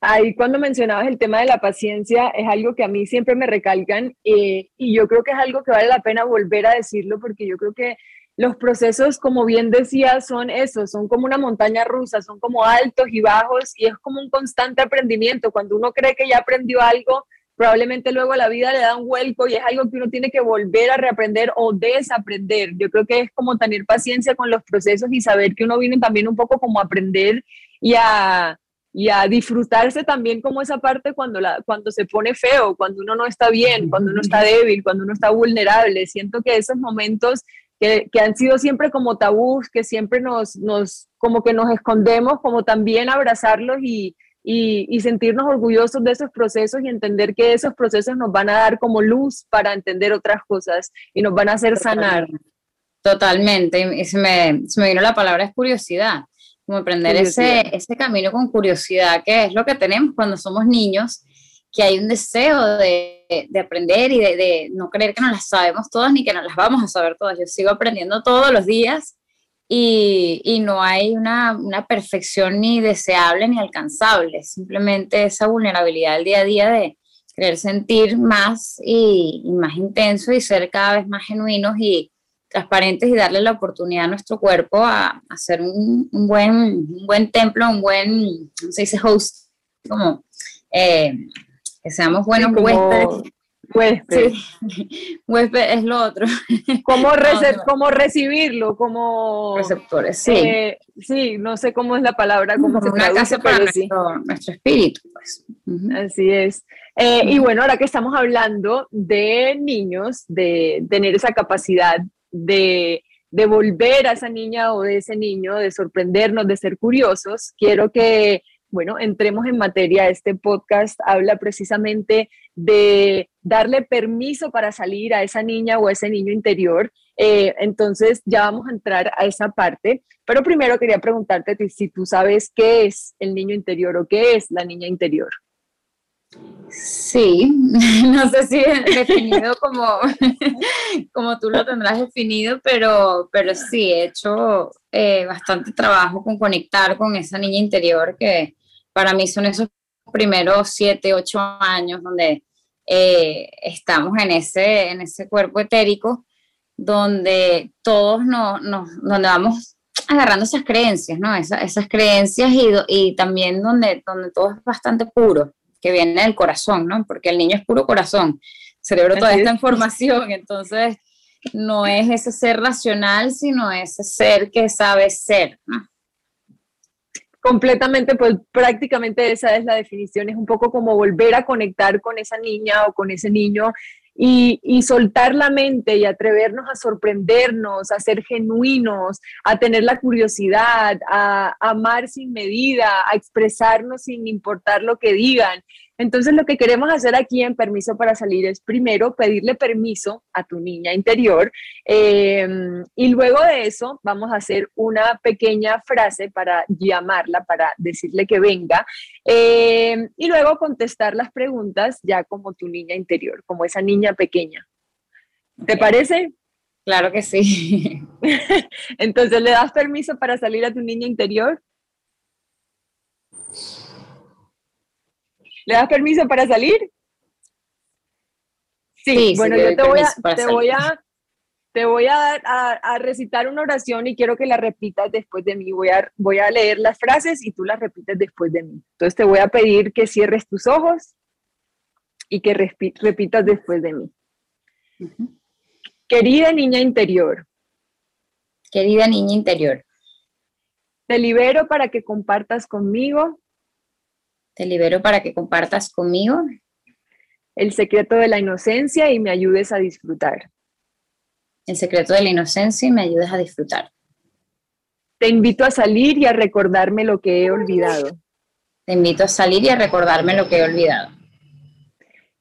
Ahí 0.00 0.34
cuando 0.34 0.58
mencionabas 0.58 1.06
el 1.06 1.16
tema 1.16 1.40
de 1.40 1.46
la 1.46 1.58
paciencia, 1.58 2.30
es 2.30 2.48
algo 2.48 2.74
que 2.74 2.82
a 2.82 2.88
mí 2.88 3.06
siempre 3.06 3.36
me 3.36 3.46
recalcan 3.46 4.16
eh, 4.24 4.70
y 4.76 4.96
yo 4.96 5.06
creo 5.06 5.22
que 5.22 5.30
es 5.30 5.38
algo 5.38 5.62
que 5.62 5.70
vale 5.70 5.86
la 5.86 6.00
pena 6.00 6.24
volver 6.24 6.66
a 6.66 6.74
decirlo 6.74 7.20
porque 7.20 7.46
yo 7.46 7.56
creo 7.56 7.72
que 7.72 7.96
los 8.36 8.56
procesos, 8.56 9.18
como 9.18 9.44
bien 9.44 9.70
decía, 9.70 10.20
son 10.20 10.48
eso, 10.48 10.86
son 10.86 11.06
como 11.06 11.26
una 11.26 11.38
montaña 11.38 11.84
rusa, 11.84 12.22
son 12.22 12.40
como 12.40 12.64
altos 12.64 13.06
y 13.10 13.20
bajos 13.20 13.72
y 13.76 13.86
es 13.86 13.94
como 13.98 14.20
un 14.20 14.30
constante 14.30 14.82
aprendimiento. 14.82 15.50
Cuando 15.50 15.76
uno 15.76 15.92
cree 15.92 16.14
que 16.14 16.28
ya 16.28 16.38
aprendió 16.38 16.80
algo, 16.80 17.26
probablemente 17.56 18.10
luego 18.10 18.34
la 18.34 18.48
vida 18.48 18.72
le 18.72 18.78
da 18.78 18.96
un 18.96 19.06
vuelco 19.06 19.46
y 19.46 19.54
es 19.54 19.62
algo 19.68 19.90
que 19.90 19.98
uno 19.98 20.08
tiene 20.08 20.30
que 20.30 20.40
volver 20.40 20.90
a 20.90 20.96
reaprender 20.96 21.52
o 21.56 21.72
desaprender. 21.72 22.70
Yo 22.76 22.88
creo 22.88 23.04
que 23.04 23.20
es 23.20 23.30
como 23.32 23.58
tener 23.58 23.84
paciencia 23.84 24.34
con 24.34 24.50
los 24.50 24.62
procesos 24.62 25.08
y 25.12 25.20
saber 25.20 25.54
que 25.54 25.64
uno 25.64 25.78
viene 25.78 25.98
también 25.98 26.26
un 26.26 26.36
poco 26.36 26.58
como 26.58 26.80
a 26.80 26.84
aprender 26.84 27.44
y 27.80 27.94
a, 27.94 28.58
y 28.94 29.10
a 29.10 29.28
disfrutarse 29.28 30.04
también 30.04 30.40
como 30.40 30.62
esa 30.62 30.78
parte 30.78 31.12
cuando, 31.12 31.38
la, 31.40 31.60
cuando 31.66 31.90
se 31.90 32.06
pone 32.06 32.34
feo, 32.34 32.74
cuando 32.76 33.02
uno 33.02 33.14
no 33.14 33.26
está 33.26 33.50
bien, 33.50 33.90
cuando 33.90 34.10
uno 34.10 34.22
está 34.22 34.42
débil, 34.42 34.82
cuando 34.82 35.04
uno 35.04 35.12
está 35.12 35.30
vulnerable. 35.30 36.06
Siento 36.06 36.40
que 36.42 36.56
esos 36.56 36.76
momentos 36.76 37.42
que, 37.82 38.08
que, 38.12 38.20
han 38.20 38.36
sido 38.36 38.58
siempre 38.58 38.92
como 38.92 39.18
tabús, 39.18 39.68
que 39.68 39.82
siempre 39.82 40.20
nos, 40.20 40.54
nos, 40.54 41.08
como 41.18 41.42
que 41.42 41.52
nos 41.52 41.68
escondemos, 41.72 42.34
como 42.40 42.62
también 42.62 43.10
abrazarlos 43.10 43.78
y, 43.82 44.14
y, 44.44 45.00
sentirnos 45.00 45.46
orgullosos 45.48 46.04
de 46.04 46.12
esos 46.12 46.30
procesos 46.30 46.80
y 46.84 46.88
entender 46.88 47.34
que 47.34 47.52
esos 47.52 47.74
procesos 47.74 48.16
nos 48.16 48.30
van 48.30 48.50
a 48.50 48.52
dar 48.52 48.78
como 48.78 49.02
luz 49.02 49.46
para 49.50 49.72
entender 49.72 50.12
otras 50.12 50.42
cosas 50.46 50.92
y 51.12 51.22
nos 51.22 51.34
van 51.34 51.48
a 51.48 51.54
hacer 51.54 51.76
sanar. 51.76 52.28
Totalmente, 53.02 53.96
y 53.96 54.04
se 54.04 54.16
me, 54.16 54.62
se 54.68 54.80
me 54.80 54.90
vino 54.90 55.00
la 55.00 55.12
palabra 55.12 55.42
es 55.42 55.52
curiosidad, 55.52 56.20
como 56.64 56.78
aprender 56.78 57.16
ese, 57.16 57.64
ese 57.74 57.96
camino 57.96 58.30
con 58.30 58.48
curiosidad, 58.48 59.24
que 59.26 59.46
es 59.46 59.54
lo 59.54 59.64
que 59.64 59.74
tenemos 59.74 60.14
cuando 60.14 60.36
somos 60.36 60.66
niños, 60.66 61.24
que 61.72 61.82
hay 61.82 61.98
un 61.98 62.08
deseo 62.08 62.76
de, 62.76 63.48
de 63.48 63.60
aprender 63.60 64.12
y 64.12 64.20
de, 64.20 64.36
de, 64.36 64.70
no 64.74 64.90
creer 64.90 65.14
que 65.14 65.22
no 65.22 65.30
las 65.30 65.48
sabemos 65.48 65.88
todas 65.90 66.12
ni 66.12 66.22
que 66.22 66.34
no 66.34 66.42
las 66.42 66.54
vamos 66.54 66.82
a 66.82 66.88
saber 66.88 67.16
todas. 67.18 67.38
Yo 67.38 67.46
sigo 67.46 67.70
aprendiendo 67.70 68.22
todos 68.22 68.52
los 68.52 68.66
días 68.66 69.16
y, 69.74 70.60
no 70.60 70.82
hay 70.82 71.16
una, 71.16 71.58
perfección 71.88 72.60
ni 72.60 72.80
deseable 72.80 73.48
ni 73.48 73.58
alcanzable, 73.58 74.42
simplemente 74.42 75.24
esa 75.24 75.46
vulnerabilidad 75.46 76.16
del 76.16 76.24
día 76.24 76.40
a 76.40 76.44
día 76.44 76.70
de 76.70 76.98
querer 77.34 77.56
sentir 77.56 78.18
más 78.18 78.78
y, 78.84 79.42
más 79.54 79.74
intenso 79.76 80.30
y 80.30 80.42
ser 80.42 80.68
cada 80.70 80.98
vez 80.98 81.08
más 81.08 81.24
genuinos 81.24 81.74
y 81.78 82.12
transparentes 82.48 83.08
y 83.08 83.14
darle 83.14 83.40
la 83.40 83.52
oportunidad 83.52 84.04
a 84.04 84.08
nuestro 84.08 84.38
cuerpo 84.38 84.84
a, 84.84 85.22
hacer 85.30 85.62
un, 85.62 86.06
buen, 86.10 87.06
buen 87.06 87.30
templo, 87.30 87.70
un 87.70 87.80
buen, 87.80 88.22
no 88.62 88.72
se 88.72 88.82
dice 88.82 89.00
host, 89.02 89.48
como 89.88 90.22
eh, 90.70 91.16
que 91.82 91.90
seamos 91.90 92.26
buenos 92.26 92.52
huéspedes 92.52 93.32
Huésped. 93.74 94.32
Huésped 95.26 95.72
es 95.72 95.84
lo 95.84 96.02
otro. 96.02 96.26
¿Cómo, 96.84 97.10
recibirlo? 97.90 98.76
Como 98.76 99.56
receptores, 99.56 100.18
sí. 100.18 100.32
Eh, 100.32 100.78
sí, 101.00 101.38
no 101.38 101.56
sé 101.56 101.72
cómo 101.72 101.96
es 101.96 102.02
la 102.02 102.12
palabra, 102.12 102.56
cómo 102.58 102.80
se 102.80 102.90
una 102.90 103.12
casa 103.12 103.38
para 103.38 103.58
nuestro, 103.58 104.54
espíritu, 104.54 105.00
pues. 105.12 105.44
Así 105.96 106.30
es. 106.30 106.64
Eh, 106.96 107.22
y 107.26 107.38
bueno, 107.38 107.62
ahora 107.62 107.76
que 107.76 107.84
estamos 107.84 108.14
hablando 108.14 108.88
de 108.90 109.56
niños, 109.58 110.24
de 110.28 110.84
tener 110.90 111.14
esa 111.14 111.32
capacidad 111.32 111.96
de, 112.30 113.02
de 113.30 113.46
volver 113.46 114.06
a 114.06 114.12
esa 114.12 114.28
niña 114.28 114.74
o 114.74 114.82
de 114.82 114.98
ese 114.98 115.16
niño, 115.16 115.54
de 115.54 115.70
sorprendernos, 115.70 116.46
de 116.46 116.56
ser 116.56 116.76
curiosos, 116.76 117.54
quiero 117.56 117.90
que 117.90 118.42
bueno, 118.72 118.98
entremos 118.98 119.44
en 119.46 119.58
materia. 119.58 120.08
Este 120.08 120.34
podcast 120.34 120.98
habla 121.04 121.36
precisamente 121.36 122.30
de 122.54 123.28
darle 123.42 123.82
permiso 123.82 124.50
para 124.50 124.72
salir 124.72 125.14
a 125.14 125.22
esa 125.22 125.42
niña 125.42 125.78
o 125.78 125.88
a 125.88 125.92
ese 125.92 126.08
niño 126.08 126.32
interior. 126.32 126.90
Eh, 127.18 127.54
entonces 127.58 128.22
ya 128.24 128.50
vamos 128.50 128.66
a 128.66 128.72
entrar 128.72 129.12
a 129.16 129.26
esa 129.26 129.50
parte, 129.50 130.02
pero 130.24 130.42
primero 130.42 130.78
quería 130.78 130.98
preguntarte 130.98 131.56
si 131.68 131.88
tú 131.88 132.06
sabes 132.06 132.50
qué 132.54 132.86
es 132.86 133.14
el 133.18 133.34
niño 133.34 133.54
interior 133.54 133.94
o 133.98 134.06
qué 134.08 134.36
es 134.36 134.46
la 134.50 134.64
niña 134.64 134.88
interior. 134.88 135.30
Sí, 136.70 137.52
no 138.06 138.30
sé 138.30 138.46
si 138.46 138.62
definido 138.94 139.54
como, 139.56 139.86
como 141.12 141.38
tú 141.38 141.50
lo 141.50 141.62
tendrás 141.66 142.00
definido, 142.00 142.58
pero, 142.64 143.28
pero 143.30 143.54
sí, 143.54 143.92
he 143.92 144.04
hecho 144.04 144.70
eh, 144.90 145.26
bastante 145.26 145.72
trabajo 145.72 146.24
con 146.24 146.38
conectar 146.38 146.96
con 146.96 147.14
esa 147.16 147.36
niña 147.36 147.58
interior 147.58 148.16
que, 148.18 148.54
para 148.92 149.14
mí 149.14 149.26
son 149.26 149.46
esos 149.46 149.68
primeros 150.12 150.70
siete, 150.70 151.14
ocho 151.14 151.38
años 151.38 152.02
donde 152.02 152.44
eh, 152.86 153.48
estamos 153.62 154.12
en 154.20 154.32
ese, 154.32 154.90
en 154.90 155.00
ese 155.00 155.28
cuerpo 155.28 155.60
etérico, 155.60 156.26
donde 156.76 157.72
todos 157.82 158.24
nos, 158.24 158.60
donde 159.02 159.28
vamos 159.28 159.76
agarrando 160.08 160.44
esas 160.44 160.64
creencias, 160.64 161.18
¿no? 161.18 161.34
esas 161.34 161.88
creencias 161.88 162.50
y, 162.50 162.70
y, 162.88 163.16
también 163.16 163.62
donde, 163.62 164.02
donde 164.06 164.30
todo 164.30 164.52
es 164.52 164.64
bastante 164.64 165.06
puro, 165.06 165.54
que 165.80 165.92
viene 165.92 166.22
del 166.22 166.34
corazón, 166.34 166.86
¿no? 166.86 167.04
Porque 167.06 167.30
el 167.30 167.38
niño 167.38 167.56
es 167.56 167.64
puro 167.64 167.86
corazón, 167.86 168.40
cerebro 168.80 169.16
toda 169.16 169.34
esta 169.34 169.52
información, 169.52 170.30
entonces 170.32 170.96
no 171.52 171.86
es 171.86 172.08
ese 172.10 172.32
ser 172.32 172.60
racional, 172.60 173.32
sino 173.32 173.70
ese 173.70 174.02
ser 174.04 174.50
que 174.50 174.68
sabe 174.68 175.10
ser, 175.10 175.58
¿no? 175.66 175.86
Completamente, 177.42 178.14
pues 178.14 178.36
prácticamente 178.52 179.32
esa 179.32 179.56
es 179.56 179.64
la 179.64 179.74
definición, 179.74 180.30
es 180.30 180.36
un 180.36 180.46
poco 180.46 180.70
como 180.70 180.94
volver 180.96 181.34
a 181.34 181.44
conectar 181.44 182.00
con 182.00 182.16
esa 182.18 182.38
niña 182.38 182.84
o 182.86 182.92
con 182.92 183.10
ese 183.10 183.30
niño 183.30 183.72
y, 184.14 184.60
y, 184.62 184.82
soltar 184.82 185.34
la 185.34 185.50
mente 185.50 185.96
y 185.96 186.04
atrevernos 186.04 186.66
a 186.70 186.76
sorprendernos, 186.76 187.90
a 187.90 187.98
ser 187.98 188.22
genuinos, 188.22 189.20
a 189.42 189.58
tener 189.58 189.82
la 189.82 189.98
curiosidad, 189.98 191.00
a 191.08 191.56
amar 191.60 192.08
sin 192.08 192.32
medida, 192.32 192.90
a 193.10 193.16
expresarnos 193.16 194.02
sin 194.02 194.28
importar 194.28 194.82
lo 194.82 194.98
que 194.98 195.12
digan. 195.14 195.64
Entonces 196.02 196.34
lo 196.34 196.44
que 196.44 196.56
queremos 196.56 196.92
hacer 196.92 197.14
aquí 197.14 197.44
en 197.44 197.54
Permiso 197.54 197.96
para 197.96 198.16
Salir 198.16 198.46
es 198.46 198.60
primero 198.60 199.14
pedirle 199.14 199.54
permiso 199.54 200.24
a 200.32 200.42
tu 200.42 200.58
niña 200.58 200.92
interior 200.92 201.52
em, 201.84 202.84
y 202.96 203.08
luego 203.08 203.40
de 203.40 203.68
eso 203.68 204.00
vamos 204.02 204.32
a 204.32 204.36
hacer 204.36 204.68
una 204.74 205.20
pequeña 205.22 205.80
frase 205.86 206.28
para 206.28 206.64
llamarla, 206.66 207.44
para 207.44 207.72
decirle 207.78 208.26
que 208.26 208.40
venga 208.40 208.84
em, 209.24 210.08
y 210.16 210.26
luego 210.26 210.56
contestar 210.56 211.14
las 211.14 211.30
preguntas 211.30 212.00
ya 212.02 212.24
como 212.24 212.52
tu 212.52 212.66
niña 212.66 212.96
interior, 212.96 213.40
como 213.46 213.64
esa 213.64 213.80
niña 213.80 214.12
pequeña. 214.14 214.66
¿Te 215.64 215.76
parece? 215.76 216.32
Claro 216.84 217.12
que 217.12 217.22
sí. 217.22 218.02
Entonces, 218.98 219.40
¿le 219.40 219.52
das 219.52 219.70
permiso 219.70 220.18
para 220.18 220.36
salir 220.36 220.64
a 220.64 220.74
tu 220.74 220.80
niña 220.80 221.06
interior? 221.06 221.62
¿Le 225.66 225.74
das 225.74 225.88
permiso 225.88 226.26
para 226.26 226.46
salir? 226.46 226.90
Sí, 228.94 229.34
bueno, 229.36 229.56
yo 229.56 229.74
te 229.74 229.82
voy, 229.82 230.00
a, 230.00 230.34
te 230.36 230.46
voy 230.46 230.70
a, 230.70 231.04
te 231.72 231.84
voy 231.84 232.06
a, 232.06 232.34
a, 232.34 232.98
recitar 232.98 233.48
una 233.48 233.62
oración 233.62 234.06
y 234.06 234.14
quiero 234.14 234.36
que 234.36 234.46
la 234.46 234.56
repitas 234.56 235.10
después 235.10 235.44
de 235.44 235.56
mí. 235.56 235.72
Voy 235.72 235.88
a, 235.88 236.12
voy 236.16 236.38
a 236.38 236.50
leer 236.50 236.78
las 236.78 236.98
frases 236.98 237.44
y 237.44 237.50
tú 237.50 237.64
las 237.64 237.80
repites 237.80 238.16
después 238.16 238.52
de 238.52 238.62
mí. 238.62 238.82
Entonces 238.92 239.16
te 239.16 239.24
voy 239.24 239.40
a 239.40 239.48
pedir 239.48 239.92
que 239.92 240.06
cierres 240.06 240.46
tus 240.46 240.68
ojos 240.68 241.16
y 242.28 242.40
que 242.40 242.54
repitas 242.54 243.44
después 243.44 243.82
de 243.82 243.92
mí. 243.92 244.12
Querida 246.06 246.52
niña 246.52 246.78
interior. 246.78 247.46
Querida 248.70 249.08
niña 249.08 249.34
interior. 249.34 249.84
Te 251.06 251.18
libero 251.18 251.66
para 251.66 251.88
que 251.88 252.04
compartas 252.04 252.66
conmigo 252.66 253.41
te 254.54 254.66
libero 254.66 255.00
para 255.02 255.22
que 255.22 255.34
compartas 255.34 255.90
conmigo 255.90 256.42
el 257.54 257.72
secreto 257.72 258.16
de 258.16 258.28
la 258.28 258.38
inocencia 258.38 259.10
y 259.10 259.18
me 259.18 259.30
ayudes 259.30 259.72
a 259.72 259.76
disfrutar. 259.76 260.50
El 261.66 261.76
secreto 261.76 262.14
de 262.14 262.22
la 262.22 262.30
inocencia 262.30 262.88
y 262.88 262.92
me 262.92 263.02
ayudes 263.02 263.30
a 263.30 263.36
disfrutar. 263.36 263.92
Te 265.18 265.28
invito 265.28 265.64
a 265.64 265.70
salir 265.70 266.18
y 266.18 266.26
a 266.26 266.32
recordarme 266.32 267.04
lo 267.04 267.20
que 267.20 267.44
he 267.44 267.50
olvidado. 267.50 268.18
Te 268.84 268.94
invito 268.94 269.24
a 269.24 269.28
salir 269.28 269.62
y 269.62 269.68
a 269.68 269.76
recordarme 269.76 270.34
lo 270.34 270.48
que 270.48 270.58
he 270.58 270.64
olvidado. 270.64 271.10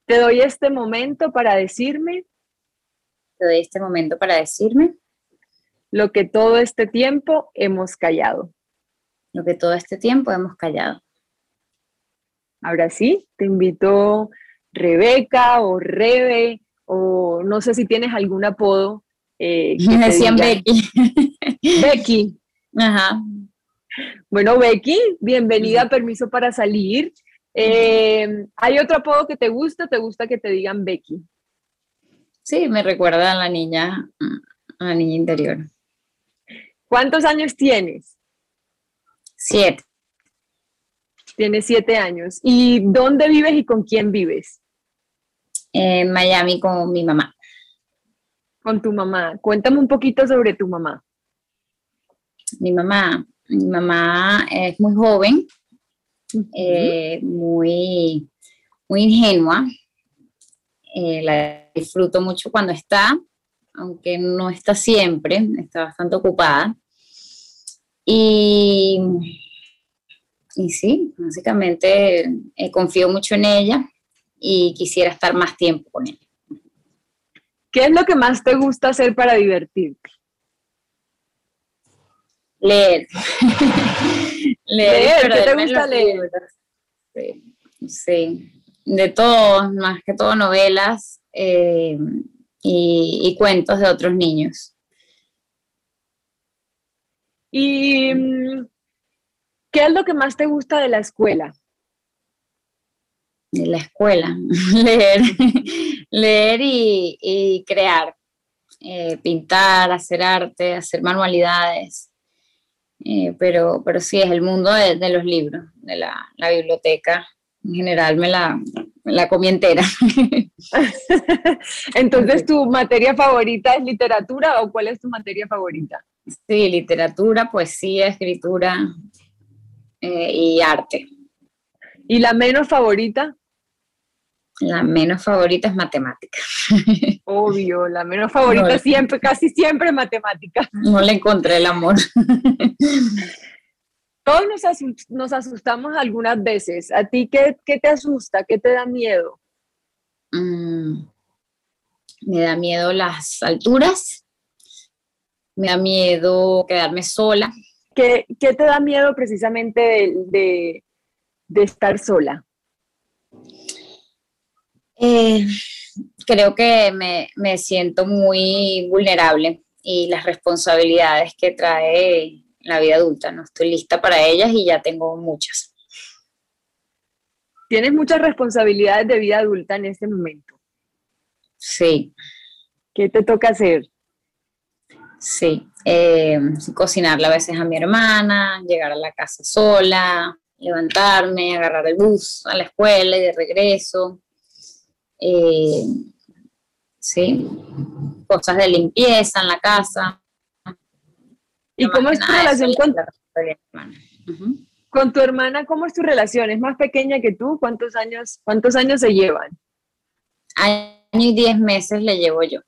Te 0.08 0.18
doy 0.18 0.41
este 0.41 0.70
momento 0.70 1.32
para 1.32 1.56
decirme. 1.56 2.25
Te 3.38 3.46
doy 3.46 3.60
este 3.60 3.80
momento 3.80 4.18
para 4.18 4.38
decirme. 4.38 4.96
Lo 5.91 6.12
que 6.12 6.24
todo 6.24 6.58
este 6.58 6.88
tiempo 6.88 7.51
hemos 7.53 7.96
callado. 7.98 8.51
Lo 9.34 9.46
que 9.46 9.53
todo 9.53 9.74
este 9.74 9.98
tiempo 9.98 10.32
hemos 10.32 10.56
callado 10.56 11.03
Ahora 12.62 12.89
sí, 12.89 13.27
te 13.38 13.46
invito 13.46 14.30
Rebeca 14.72 15.62
o 15.62 15.80
Rebe, 15.80 16.62
o 16.86 17.41
no 17.44 17.62
sé 17.62 17.74
si 17.74 17.86
tienes 17.86 18.13
algún 18.13 18.46
apodo. 18.46 19.03
Eh, 19.39 19.77
que 19.77 19.98
Me 19.98 20.06
decían 20.06 20.36
Becky. 20.36 20.89
Becky. 21.82 22.39
Ajá. 22.77 23.22
Bueno, 24.30 24.58
Becky, 24.58 24.98
bienvenida, 25.20 25.89
permiso 25.89 26.30
para 26.30 26.51
salir. 26.51 27.12
Eh, 27.53 28.46
¿Hay 28.56 28.80
otro 28.80 28.98
apodo 28.98 29.27
que 29.27 29.36
te 29.36 29.50
gusta? 29.50 29.88
¿Te 29.88 29.98
gusta 29.98 30.27
que 30.27 30.38
te 30.38 30.50
digan 30.50 30.86
Becky? 30.86 31.22
Sí, 32.44 32.70
me 32.70 32.84
recuerda 32.84 33.32
a 33.32 33.36
la 33.36 33.50
niña, 33.50 34.10
a 34.80 34.86
la 34.86 34.96
niña 34.96 35.15
interior. 35.15 35.68
¿Cuántos 36.88 37.25
años 37.25 37.56
tienes? 37.56 38.18
Siete. 39.36 39.84
Tienes 41.36 41.66
siete 41.66 41.98
años. 41.98 42.40
¿Y 42.44 42.82
dónde 42.86 43.28
vives 43.30 43.54
y 43.54 43.66
con 43.66 43.84
quién 43.84 44.12
vives? 44.12 44.62
En 45.74 46.12
Miami 46.12 46.60
con 46.60 46.92
mi 46.92 47.04
mamá. 47.04 47.36
Con 48.62 48.82
tu 48.82 48.92
mamá. 48.92 49.38
Cuéntame 49.42 49.80
un 49.80 49.88
poquito 49.88 50.28
sobre 50.28 50.54
tu 50.54 50.68
mamá. 50.68 51.04
Mi 52.60 52.72
mamá, 52.72 53.26
mi 53.48 53.66
mamá 53.66 54.46
es 54.52 54.80
muy 54.80 54.94
joven, 54.94 55.48
eh, 56.54 57.20
muy, 57.24 58.30
muy 58.90 59.04
ingenua. 59.04 59.66
Eh, 60.94 61.22
la 61.24 61.72
disfruto 61.74 62.20
mucho 62.20 62.52
cuando 62.52 62.74
está, 62.74 63.18
aunque 63.74 64.18
no 64.18 64.50
está 64.50 64.76
siempre, 64.76 65.48
está 65.58 65.86
bastante 65.86 66.18
ocupada. 66.18 66.76
Y, 68.06 69.00
y 70.55 70.70
sí, 70.70 71.13
básicamente 71.17 72.29
eh, 72.55 72.72
confío 72.72 73.10
mucho 73.10 73.36
en 73.36 73.46
ella 73.46 73.89
y 74.39 74.74
quisiera 74.75 75.12
estar 75.12 75.34
más 75.34 75.55
tiempo 75.58 75.89
con 75.91 76.08
ella. 76.08 76.17
¿Qué 77.72 77.86
es 77.86 77.91
lo 77.91 78.03
que 78.03 78.15
más 78.15 78.43
te 78.43 78.55
gusta 78.55 78.89
hacer 78.89 79.15
para 79.15 79.36
divertirte? 79.36 80.10
Leer. 82.60 83.08
leer, 84.65 85.31
¿qué 85.31 85.41
te 85.41 85.53
gusta 85.55 85.88
leer? 85.88 86.31
Sí, 87.88 88.51
de 88.86 89.10
todo, 89.10 89.72
más 89.74 90.01
que 90.05 90.13
todo 90.13 90.36
novelas 90.36 91.22
eh, 91.34 91.98
y, 92.62 93.36
cuentos 93.38 93.79
de 93.79 93.88
otros 93.88 94.13
niños. 94.13 94.75
¿Y 97.51 98.13
mm, 98.13 98.67
qué 99.72 99.86
es 99.86 99.92
lo 99.92 100.04
que 100.04 100.13
más 100.13 100.36
te 100.36 100.46
gusta 100.46 100.80
de 100.80 100.90
la 100.90 101.00
escuela? 101.00 101.54
De 103.51 103.66
la 103.66 103.78
escuela, 103.78 104.38
leer, 104.74 105.22
leer 106.10 106.60
y, 106.63 107.63
crear, 107.68 108.16
eh, 108.80 109.18
pintar, 109.18 109.92
hacer 109.92 110.22
arte, 110.22 110.75
hacer 110.75 111.01
manualidades. 111.01 112.10
Eh, 113.04 113.36
pero, 113.38 113.82
pero 113.84 114.00
sí, 114.00 114.22
es 114.22 114.30
el 114.30 114.42
mundo 114.42 114.72
de, 114.72 115.10
los 115.10 115.25
libros, 115.25 115.66
de 115.75 115.96
la, 115.98 116.30
biblioteca. 116.50 117.28
En 117.63 117.75
general 117.75 118.16
me 118.16 118.30
la, 118.30 118.60
la 119.04 119.28
comí 119.28 119.50
entera. 119.50 119.84
Entonces, 121.96 122.46
¿tu 122.46 122.66
materia 122.68 123.13
favorita 123.16 123.74
es 123.74 123.84
literatura 123.84 124.62
o 124.62 124.72
cuál 124.72 124.88
es 124.88 125.00
tu 125.00 125.10
materia 125.10 125.46
favorita? 125.46 126.04
Sí, 126.48 126.70
literatura, 126.70 127.51
poesía, 127.51 128.08
escritura 128.08 128.96
eh, 130.01 130.31
y 130.34 130.62
arte. 130.62 131.08
¿Y 132.08 132.20
la 132.20 132.34
menos 132.34 132.67
favorita? 132.67 133.36
La 134.60 134.84
menos 134.84 135.24
favorita 135.24 135.70
es 135.70 135.75
matemática. 135.75 136.39
Obvio, 137.25 137.88
la 137.88 138.03
menos 138.03 138.31
favorita 138.31 138.77
siempre, 138.77 139.19
casi 139.19 139.49
siempre 139.49 139.88
es 139.89 139.93
matemática. 139.93 140.69
No 140.73 141.02
le 141.02 141.13
encontré 141.13 141.58
el 141.58 141.65
amor. 141.65 141.95
Todos 144.23 144.43
nos, 145.10 145.34
asustamos 145.34 145.95
algunas 145.95 146.41
veces. 146.43 146.91
¿A 146.91 147.06
ti 147.06 147.28
qué, 147.28 147.58
te 147.65 147.88
asusta? 147.88 148.43
¿Qué 148.43 148.60
te 148.60 148.73
da 148.73 148.86
miedo? 148.86 149.39
Mm, 150.32 151.06
me 152.28 152.41
da 152.41 152.56
miedo 152.56 152.93
las 152.93 153.41
alturas. 153.41 154.26
Me 155.56 155.67
da 155.69 155.78
miedo 155.78 156.65
quedarme 156.67 157.02
sola. 157.02 157.52
¿Qué, 157.93 158.25
te 158.39 158.63
da 158.63 158.80
miedo 158.80 159.13
precisamente 159.15 160.13
de 160.27 160.84
estar 161.63 161.99
sola? 161.99 162.45
Eh, 165.04 165.47
creo 166.27 166.54
que 166.54 166.91
me, 166.91 167.30
me, 167.36 167.58
siento 167.58 168.06
muy 168.06 168.88
vulnerable 168.89 169.63
y 169.82 170.08
las 170.08 170.25
responsabilidades 170.25 171.34
que 171.36 171.51
trae 171.51 172.43
la 172.60 172.80
vida 172.80 172.97
adulta. 172.97 173.32
No 173.32 173.43
estoy 173.43 173.71
lista 173.71 173.99
para 173.99 174.21
ellas 174.21 174.51
y 174.54 174.65
ya 174.65 174.82
tengo 174.82 175.17
muchas. 175.17 175.73
Tienes 177.67 177.93
muchas 177.93 178.21
responsabilidades 178.21 179.08
de 179.08 179.17
vida 179.17 179.39
adulta 179.39 179.75
en 179.75 179.86
este 179.86 180.08
momento. 180.08 180.60
Sí. 181.58 182.13
¿Qué 182.93 183.10
te 183.10 183.23
toca 183.23 183.49
hacer? 183.49 183.89
Sí, 185.19 185.67
eh, 185.86 186.39
cocinarle 186.74 187.26
a 187.26 187.30
veces 187.32 187.60
a 187.60 187.63
mi 187.63 187.78
hermana, 187.78 188.62
llegar 188.67 188.91
a 188.91 188.96
la 188.96 189.12
casa 189.12 189.44
sola, 189.44 190.38
levantarme, 190.58 191.58
agarrar 191.58 191.88
el 191.88 191.96
bus 191.96 192.46
a 192.46 192.56
la 192.56 192.63
escuela 192.63 193.17
y 193.17 193.22
de 193.22 193.34
regreso, 193.34 194.22
eh, 195.20 195.84
sí, 197.00 197.48
cosas 198.28 198.58
de 198.58 198.67
limpieza 198.67 199.41
en 199.41 199.48
la 199.48 199.60
casa. 199.60 200.22
¿Y 201.76 201.89
cómo 201.89 202.10
es 202.12 202.20
tu 202.20 202.32
relación 202.32 202.74
con, 202.76 202.96
con 204.89 205.13
tu 205.13 205.20
hermana? 205.20 205.65
¿Cómo 205.65 205.88
es 205.88 205.94
tu 205.94 206.04
relación? 206.04 206.52
¿Es 206.52 206.60
más 206.60 206.78
pequeña 206.78 207.20
que 207.22 207.34
tú? 207.34 207.58
¿Cuántos 207.60 207.96
años, 207.96 208.39
cuántos 208.44 208.76
años 208.76 209.02
se 209.02 209.13
llevan? 209.13 209.50
Año 210.56 211.02
y 211.13 211.34
diez 211.34 211.58
meses 211.58 212.02
le 212.04 212.17
llevo 212.17 212.44
yo. 212.44 212.60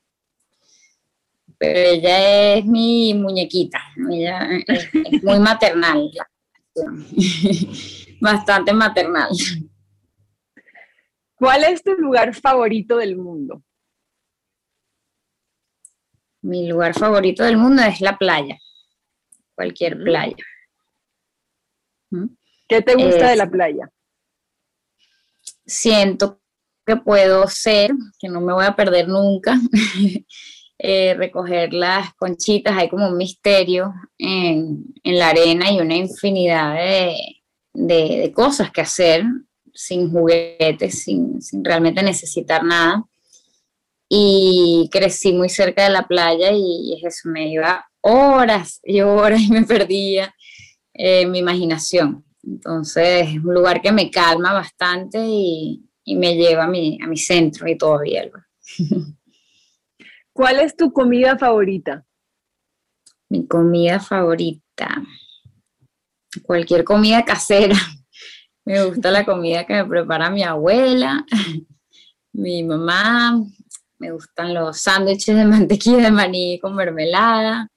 Pero 1.64 1.80
ella 1.80 2.56
es 2.56 2.66
mi 2.66 3.14
muñequita, 3.14 3.80
ella 4.12 4.50
es 4.68 5.24
muy 5.24 5.40
maternal, 5.40 6.12
bastante 8.20 8.74
maternal. 8.74 9.30
¿Cuál 11.36 11.64
es 11.64 11.82
tu 11.82 11.94
lugar 11.94 12.36
favorito 12.36 12.98
del 12.98 13.16
mundo? 13.16 13.64
Mi 16.42 16.68
lugar 16.68 16.96
favorito 16.96 17.46
del 17.46 17.56
mundo 17.56 17.82
es 17.84 18.02
la 18.02 18.18
playa, 18.18 18.58
cualquier 19.56 20.04
playa. 20.04 20.36
¿Qué 22.68 22.82
te 22.82 22.96
gusta 22.96 23.30
de 23.30 23.38
la 23.38 23.50
playa? 23.50 23.90
Siento 25.66 26.42
que 26.86 26.98
puedo 26.98 27.48
ser, 27.48 27.94
que 28.20 28.28
no 28.28 28.42
me 28.42 28.52
voy 28.52 28.66
a 28.66 28.76
perder 28.76 29.08
nunca, 29.08 29.58
eh, 30.86 31.14
recoger 31.14 31.74
las 31.74 32.14
conchitas, 32.16 32.76
hay 32.76 32.90
como 32.90 33.08
un 33.08 33.16
misterio 33.16 33.94
en, 34.18 34.84
la 35.04 35.30
arena 35.30 35.72
y 35.72 35.80
una 35.80 35.96
infinidad 35.96 36.76
de 37.74 38.34
cosas 38.36 38.70
que 38.72 38.82
hacer 38.82 39.24
sin 39.74 40.12
juguetes, 40.12 41.04
sin, 41.04 41.40
realmente 41.64 42.04
necesitar 42.04 42.64
nada. 42.64 43.04
Y 44.10 44.90
crecí 44.92 45.34
muy 45.34 45.50
cerca 45.50 45.86
de 45.86 45.90
la 45.90 46.08
playa 46.08 46.52
y, 46.52 47.02
eso, 47.04 47.30
me 47.30 47.50
iba 47.50 47.86
horas 48.02 48.80
y 48.84 49.02
horas 49.02 49.42
y 49.42 49.50
me 49.50 49.64
perdía 49.64 50.34
en 50.94 51.32
mi 51.32 51.40
imaginación. 51.40 52.24
Entonces 52.44 53.30
es 53.30 53.44
un 53.44 53.54
lugar 53.54 53.82
que 53.82 53.92
me 53.92 54.12
calma 54.12 54.54
bastante 54.54 55.20
y, 55.26 55.90
me 56.06 56.36
lleva 56.36 56.66
a 56.66 56.68
mi, 56.68 57.00
a 57.02 57.08
mi 57.08 57.18
centro 57.18 57.68
y 57.68 57.78
todavía. 57.78 58.30
¿Cuál 60.34 60.60
es 60.60 60.76
tu 60.76 60.92
comida 60.92 61.38
favorita? 61.38 62.04
Mi 63.30 63.48
comida 63.48 64.00
favorita. 64.00 65.04
Cualquier 66.42 66.84
comida 66.84 67.24
casera. 67.24 67.76
Me 68.66 68.84
gusta 68.84 69.12
la 69.12 69.26
comida 69.26 69.66
que 69.66 69.74
me 69.74 69.84
prepara 69.86 70.30
mi 70.30 70.42
abuela, 70.42 71.26
mi 72.32 72.64
mamá. 72.64 73.44
Me 74.00 74.12
gustan 74.12 74.54
los 74.54 74.80
sándwiches 74.80 75.36
de 75.36 75.44
mantequilla 75.44 75.98
de 75.98 76.12
maní 76.12 76.60
con 76.60 76.74
mermelada, 76.74 77.68